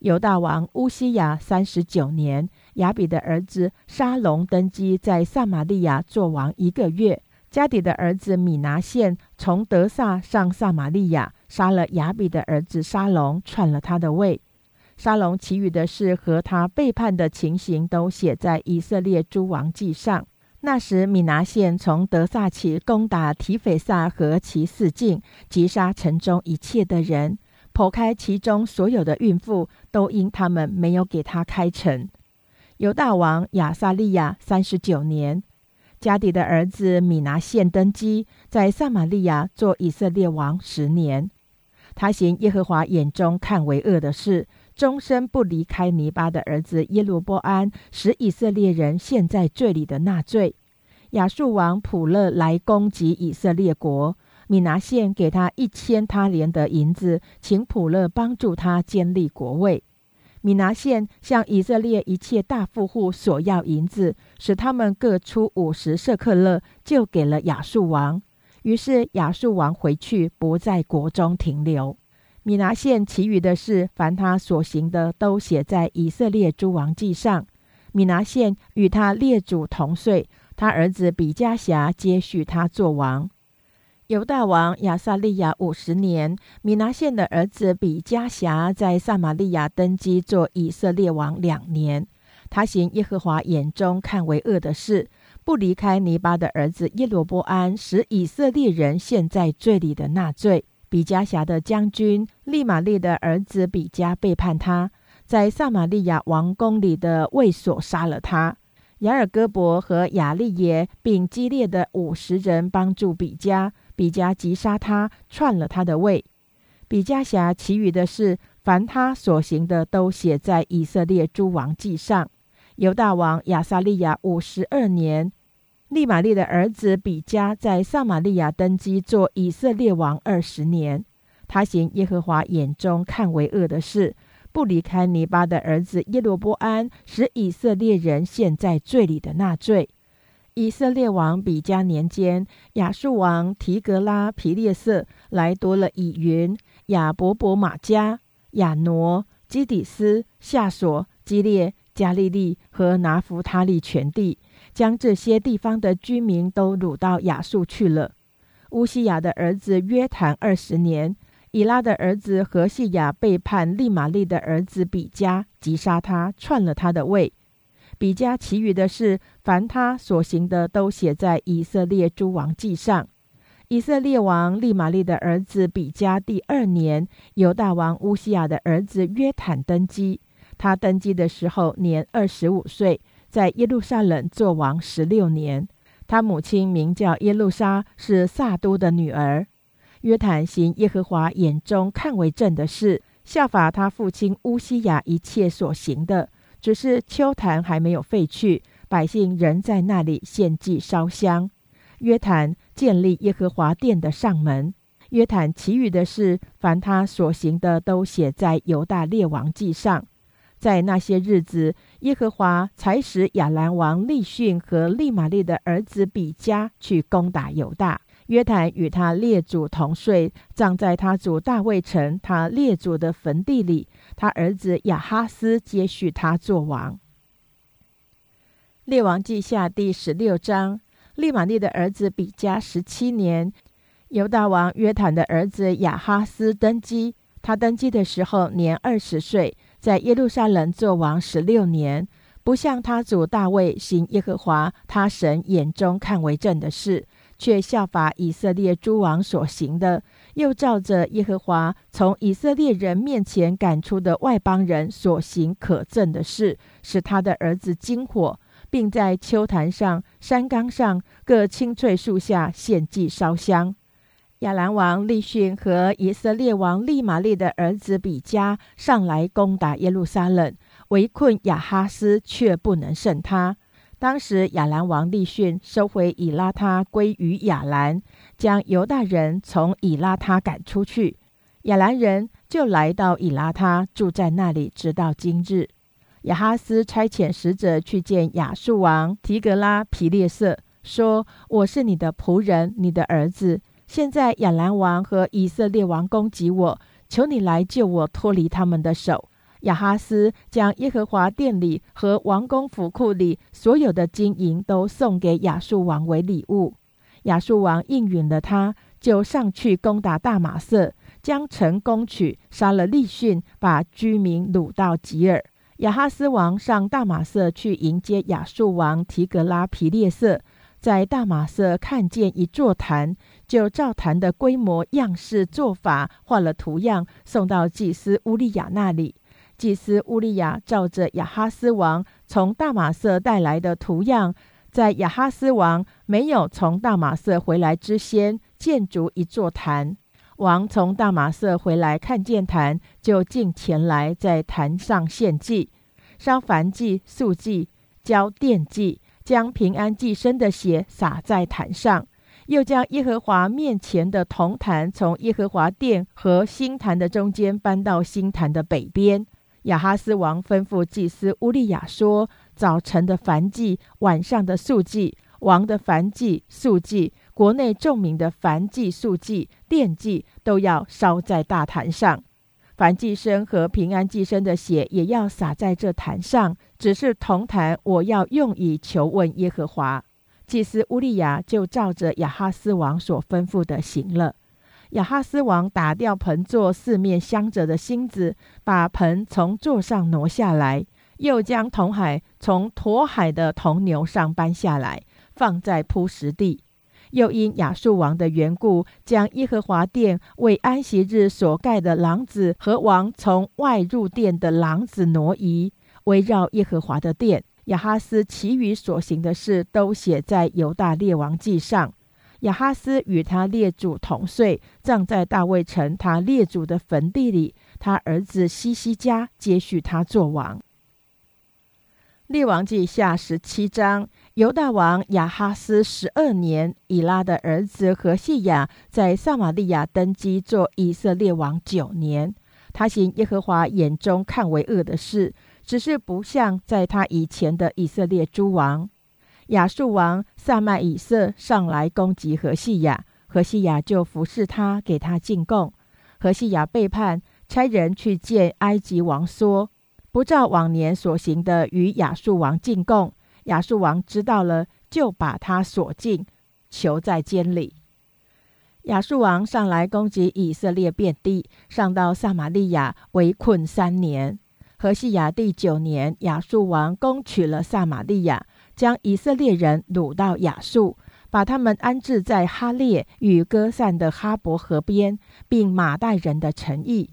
[0.00, 7.22] 犹大王乌西亚三十九年，亚比的儿子沙龙登基，在撒玛利亚做王一个月。
[7.50, 14.40] 加底的儿子米拿县从德萨上撒玛利亚，杀了亚比的儿子沙龙，篡了他的位。
[14.96, 20.24] 沙龙其余的事和他背叛的情形，都写在以色列诸王记上。
[20.60, 27.38] 那时，米拿县从德萨起攻打提斐萨和其四境，击杀城中一切的人，
[27.80, 32.06] 剖开其中所有的孕妇，都因他们没有给他开城。
[32.76, 35.42] 犹大王亚撒利亚三十九年，
[35.98, 41.30] 加底的儿子米拿现登基，在撒玛利亚做以色列王十年。
[41.94, 44.46] 他行耶和华眼中看为恶的事。
[44.74, 50.54] 终身不离开尼巴的儿子耶罗波安，使以色列人陷在罪里的纳罪。
[51.12, 54.18] 亚述王普勒来攻击以色列国，
[54.50, 59.84] 米拿县给他一千他连的银子，请普勒帮助他建立国位。
[60.40, 68.20] 米拿县向以色列一切大富户索要银子，使他们各出五十舍克勒，就给了亚述王。
[68.62, 71.96] 于是亚述王回去，不在国中停留。
[72.42, 77.46] 米拿县其余的事，凡他所行的，都写在以色列诸王记上。
[77.92, 83.30] 米拿县与他列祖同岁，他儿子比加辖接续他做王。
[84.10, 92.04] 犹大王亚撒利亚五十年，米拿县的儿子比加辖在撒玛利亚登基做以色列王两年。
[92.48, 95.08] 他行耶和华眼中看为恶的事，
[95.44, 100.64] 不离开尼巴的儿子耶罗波安，使以色列人陷在罪里的纳罪。
[100.88, 104.90] 比加辖的将军利玛利的儿子比加背叛他，
[105.24, 108.56] 在撒玛利亚王宫里的卫所杀了他。
[108.98, 116.24] 雅尔戈伯和雅利耶并激烈的五十人帮助比加，比加击杀他，篡了他的位。
[116.88, 122.26] 比加辖其余的事，凡他所行的，都写在以色列诸王记上。
[122.76, 125.30] 犹大王亚撒利亚五十二年。
[125.90, 131.04] 利玛利的儿子比加在撒玛利亚登基做以色列王二十年，
[131.46, 134.16] 他行耶和华眼中看为恶的事，
[134.50, 139.90] 不离开尼巴的儿子耶罗波安，使以色列人陷在罪里的纳罪。
[140.60, 146.54] 以色列王比加年间，亚述王提格拉皮列色来夺了以云、
[146.88, 154.38] 亚伯伯马加、亚挪、基底斯、夏索、基列、加利利和拿弗他利全地。
[154.74, 158.12] 将这些地方的居民都掳到亚述去了。
[158.72, 161.16] 乌西亚的儿子约坦二十年，
[161.52, 167.32] 以拉的儿子何西亚背叛利玛利的儿子比加，击杀他，篡了他的位。
[168.00, 173.06] 比加其余的事，凡他所行的，都写在以色列诸王记上。
[173.68, 180.18] 以色列王利玛利的儿子比加第二年，犹大王乌西亚的儿子约坦登基。
[180.56, 182.98] 他登基的时候年二十五岁。
[183.28, 185.68] 在耶路撒冷做王十六年，
[186.06, 189.46] 他母亲名叫耶路撒，是撒都的女儿。
[190.00, 196.30] 约坦行耶和华眼中看为正的事，效法他父亲乌西亚一切所行的。
[196.60, 201.50] 只是秋坛还没有废去，百姓仍在那里献祭烧香。
[201.98, 204.72] 约坦建立耶和华殿的上门。
[205.10, 210.06] 约坦其余的事，凡他所行的，都写在犹大列王记上。
[210.58, 218.00] 在那些日子，耶和华才使亚兰王利逊和利玛利的儿子比加去攻打犹大。
[218.26, 223.88] 约坦与他列祖同睡，葬在他祖大卫城他列祖的坟地里。
[224.16, 226.98] 他儿子亚哈斯接续他做王。
[228.84, 230.80] 列王记下第十六章，
[231.14, 233.52] 利玛利的儿子比加十七年，
[234.08, 237.14] 犹大王约坦的儿子亚哈斯登基。
[237.42, 239.56] 他登基的时候年二十岁。
[239.78, 242.06] 在耶路撒冷做王十六年，
[242.44, 247.06] 不像他祖大卫行耶和华他神眼中看为正的事，
[247.38, 250.02] 却效法以色列诸王所行的，
[250.34, 258.38] 又照着耶和华从以色列人面前赶出的外邦人所行可憎的事，使他的儿子惊火，
[258.70, 263.74] 并在秋坛上、山冈上各青翠树下献祭烧香。
[264.40, 270.54] 亚兰王利逊和以色列王利玛利的儿子比加上来攻打耶路撒冷，
[270.88, 273.58] 围困亚哈斯，却不能胜他。
[274.00, 278.00] 当时亚兰王利逊收回以拉他归于亚兰，
[278.38, 281.18] 将犹大人从以拉他赶出去。
[281.64, 285.68] 亚兰人就来到以拉他，住在那里，直到今日。
[286.22, 299.28] 亚哈斯差遣使者去见亚述王提格拉皮列色，说：“我是你的仆人，你的儿子。”现在亚兰王和以色列王攻击我，求你来救我脱离他们的手。
[299.60, 306.74] 亚哈斯将耶和华殿里和王宫府库里所有的金银都送给亚述王为礼物。
[307.24, 315.44] 亚述王应允了他，就上去攻打大马色，将城攻取，杀了利逊，把居民掳到吉尔。
[315.78, 320.40] 亚哈斯王上大马色去迎接亚述王提格拉皮列色，
[320.78, 323.14] 在大马色看见一座坛，
[323.46, 329.14] 就照坛的规模、样式、做法画了图样，送到祭司乌利亚那里。
[329.60, 334.34] 祭司乌利亚照着亚哈斯王从大马色带来的图样，
[334.70, 339.98] 在亚哈斯王没有从大马色回来之先，建筑一座坛。
[340.38, 345.68] 王从大马色回来，看见坛，就进前来，在坛上献祭，
[346.18, 347.68] 烧燔祭、素祭、
[348.02, 352.06] 交奠祭，将平安祭牲的血洒在坛上，
[352.46, 359.26] 又将耶和华面前的铜坛从耶和华殿和新坛的中间搬到新坛的北边。
[359.64, 372.22] 亚哈斯王吩咐祭司乌利亚说：“早晨的燔祭，晚上的素祭，王的燔祭、素祭，国内众民的燔祭、素祭、奠祭，都要烧在大坛上。
[372.78, 376.56] 燔祭牲和平安祭牲的血也要洒在这坛上。
[376.78, 380.02] 只是铜坛，我要用以求问耶和华。”
[380.46, 384.34] 祭司乌利亚就照着亚哈斯王所吩咐的行了。
[384.90, 388.34] 亚哈斯王打掉盆座四面镶着的星子，
[388.64, 390.84] 把盆从座上挪下来，
[391.18, 395.02] 又将铜海从驼海的铜牛上搬下来，
[395.36, 396.62] 放在铺石地。
[397.12, 405.72] 又因亚述王的缘故，将耶和华殿为安息日所盖的廊子和王从外入殿的廊子挪移，
[406.04, 407.42] 围绕耶和华的殿。
[407.64, 411.92] 亚哈斯其余所行的事，都写在犹大列王记上。
[412.40, 417.54] 亚哈斯与他列祖同岁，葬在大卫城他列祖的坟地里。
[417.78, 420.60] 他儿子西西家接续他做王。
[422.26, 432.34] 列王记下十七章，犹大王亚哈斯十二年，以拉的儿子何西雅在撒玛利亚登基做以色列王九年。
[432.72, 435.34] 他行耶和华眼中看为恶的事，
[435.64, 438.88] 只是不像在他以前的以色列诸王。
[439.50, 445.72] 亚述王萨麦以色上来攻击何西雅，何西雅就服侍他，给他进贡。
[446.20, 449.68] 何西雅背叛，差人去见埃及王，说
[450.12, 453.12] 不照往年所行的与亚述王进贡。
[453.44, 456.24] 亚述王知道了，就把他锁进，
[456.70, 457.74] 囚在监里。
[458.82, 464.38] 亚述王上来攻击以色列遍地，上到撒玛利亚，围困三年。
[464.78, 468.46] 何西雅第九年，亚述王攻取了撒玛利亚。
[468.80, 470.96] 将以色列人掳到亚述，
[471.28, 475.18] 把他们安置在哈列与歌散的哈伯河边，
[475.50, 477.10] 并马代人的城邑。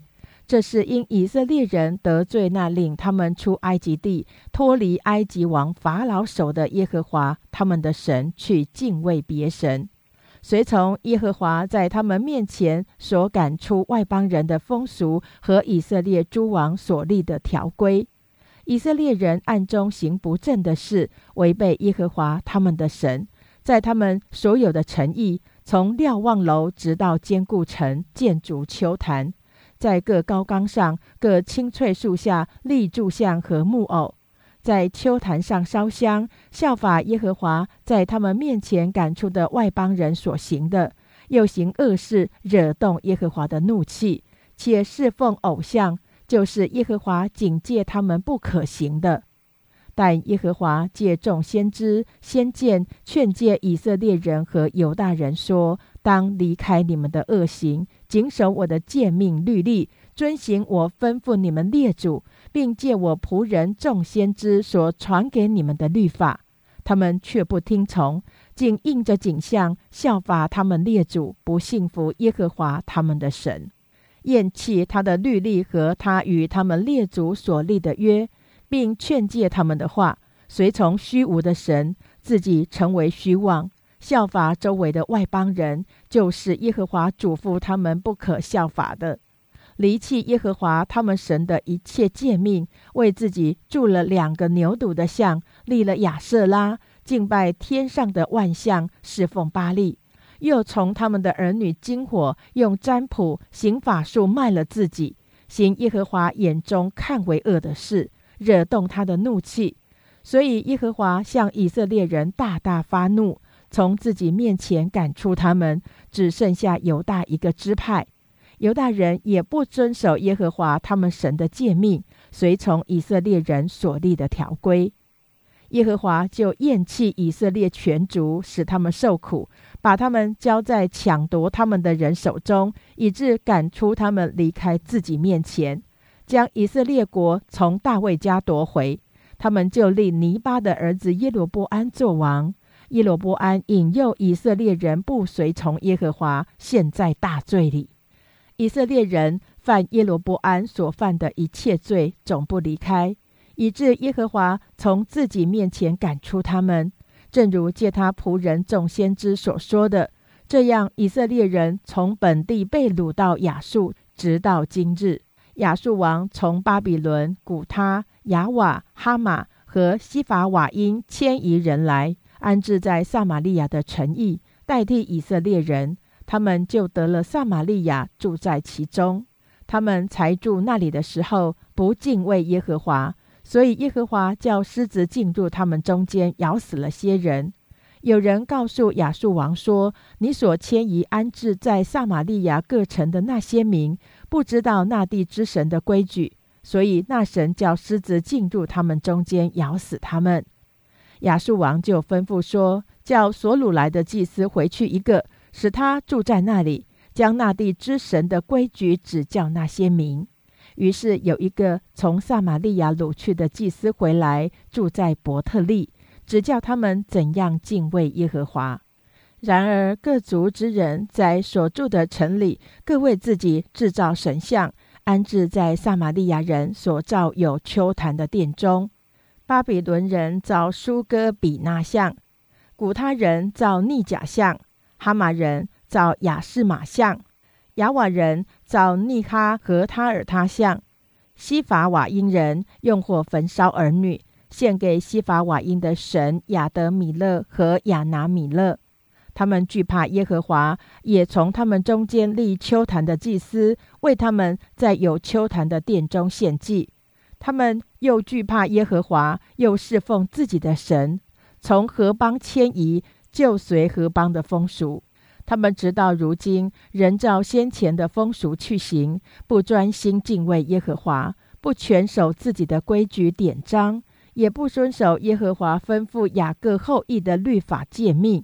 [0.47, 9.89] 这是因以色列人得罪那令他们出埃及地、脱离埃及王法老手的耶和华他们的神，去敬畏别神，
[10.41, 18.07] 随从耶和华在他们面前所赶出外邦人的风俗和以色列诸王所立的条规。
[18.68, 23.26] 以色列人暗中行不正的事，违背耶和华他们的神，
[23.63, 29.34] 在他们所有的诚意，从瞭望楼直到坚固城，建筑丘坛，
[29.78, 34.13] 在各高岗上、各青翠树下立柱像和木偶，
[34.61, 40.91] 在丘坛上烧香，效法耶和华在他们面前赶出的外邦人所行的，
[41.30, 44.26] 又行恶事，惹动耶和华的怒气，
[44.57, 45.97] 且侍奉偶像。
[46.28, 49.23] 就是耶和华警戒他们不可行的，
[49.95, 66.41] 但耶和华借众先知、先见劝诫以色列人和犹大人说：“当离开你们的恶行，谨守我的诫命律例，遵行我吩咐你们列祖，并借我仆人众先知所传给你们的律法。
[66.83, 68.21] 他们却不听从，
[68.54, 73.71] 竟应着景象效法他们列祖，不信服耶和华他们的神。”
[74.28, 78.28] 厌弃他的律例和他与他们列祖所立的约，
[78.67, 80.17] 并劝诫他们的话，
[80.49, 83.70] 随从虚无的神，自己成为虚妄，
[84.01, 89.20] 效法周围的外邦人，就是耶和华嘱咐他们不可效法的，
[89.78, 99.97] 离弃耶和华他们神的一切诫命，为自己铸了两个牛犊的像，立了亚瑟拉，敬拜天上的万象，侍奉巴利。
[100.39, 105.16] 又从他们的儿女金火用占卜行法术卖了自己，
[105.47, 109.78] 行耶和华眼中看为恶的事，惹动他的怒气。
[110.24, 113.39] 所以耶和华向以色列人大大发怒，
[113.72, 115.82] 从自己面前赶出他们，
[116.12, 118.05] 只剩下犹大一个支派。
[118.58, 124.92] 犹大人也不遵守耶和华他们神的诫命，随从以色列人所立的条规。
[125.70, 129.50] 耶和华就厌弃以色列全族，使他们受苦。
[129.88, 135.82] 把他们交在抢夺他们的人手中，以致赶出他们离开自己面前，
[136.26, 139.00] 将以色列国从大卫家夺回。
[139.38, 142.54] 他们就立尼巴的儿子耶罗波安做王。
[142.89, 147.89] 耶罗波安引诱以色列人不随从耶和华，陷在大罪里。
[148.58, 153.16] 以色列人犯耶罗波安所犯的一切罪，总不离开，
[153.55, 156.92] 以致耶和华从自己面前赶出他们。
[157.32, 160.12] 正如借他仆人众先知所说的，
[160.47, 165.21] 这样以色列人从本地被掳到亚述，直到今日。
[165.55, 172.16] 亚述王从巴比伦、古他、雅瓦、哈马和西法瓦因迁移人来。
[172.39, 175.97] 安置在撒玛利亚的城邑，代替以色列人，
[176.28, 179.25] 他们就得了撒玛利亚，住在其中。
[179.66, 183.16] 他们才住那里的时候，不敬畏耶和华，
[183.47, 187.53] 所以耶和华叫狮子进入他们中间，咬死了些人。
[188.01, 193.97] 有人告诉亚述王说：“你所迁移安置在撒玛利亚各城的那些民，
[194.28, 200.45] 不知道那地之神的规矩，所以那神叫狮子进入他们中间，咬死他们。”
[201.21, 210.28] 亚述王就吩咐说：“叫所掳来的祭司回去一个，使他住在那里，将那地之神的规矩指教那些民。”
[210.78, 215.89] 于是有一个从撒玛利亚掳去的祭司回来，住在伯特利，
[216.25, 218.79] 指教他们怎样敬畏耶和华。
[219.41, 224.74] 然而各族之人在所住的城里，各为自己制造神像，
[225.04, 228.89] 安置在撒玛利亚人所造有丘坛的殿中。
[229.45, 232.16] 巴比伦人造苏哥比纳像，
[232.75, 234.59] 古他人造逆甲像，
[234.97, 237.21] 哈马人造亚士马像，
[237.78, 240.82] 亚瓦人造逆哈和他尔他像，
[241.36, 248.79] 西法瓦因人用火焚烧儿女，献给西法瓦因的神亚德米勒和亚拿米勒。
[249.36, 256.89] 他们惧怕耶和华，也从他们中间立秋坛的祭司，为他们在有秋坛的殿中献祭。
[257.37, 261.20] 他们又惧怕耶和华，又侍奉自己的神，
[261.62, 265.04] 从何邦迁移，就随何邦的风俗。
[265.47, 274.03] 他们直到如今，仍照先前的风俗去行，不专心敬畏耶和华，不全守自己的规矩典章，
[274.36, 278.43] 也不遵守耶和华吩咐雅各后裔的律法诫命。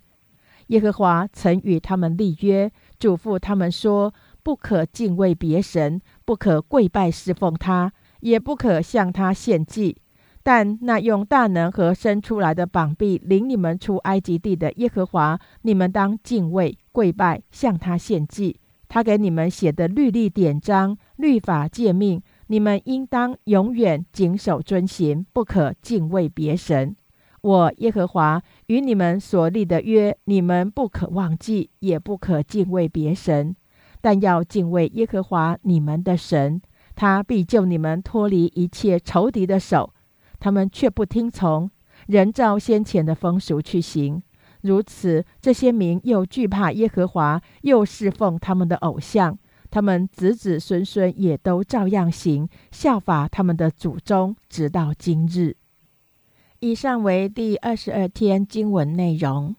[0.67, 7.91] 耶和华曾与他们立约，嘱咐他们说：不可敬畏别神，不可跪拜侍奉他。
[8.21, 9.97] 也不可向他献祭，
[10.43, 18.59] 但那用大能和生出来的膀臂领你们出埃及地的耶和华，你们当敬畏跪拜，向他献祭。
[18.89, 26.95] 他给你们写的律例典章、律法诫命，你们应当永远谨守遵行，不可敬畏别神。
[27.41, 33.55] 我耶和华与你们所立的约，你们不可忘记，也不可敬畏别神，
[34.01, 36.61] 但要敬畏耶和华你们的神。
[36.95, 39.92] 他必救你们脱离一切仇敌的手，
[40.43, 41.71] 他们却不听从，
[42.05, 44.21] 人照先前的风俗去行。
[44.59, 49.39] 如此，这些民又惧怕耶和华，又侍奉他们的偶像，
[49.71, 55.55] 他们子子孙孙也都照样行，效法他们的祖宗，直到今日。
[56.59, 59.55] 以上为第二十二天经文内容。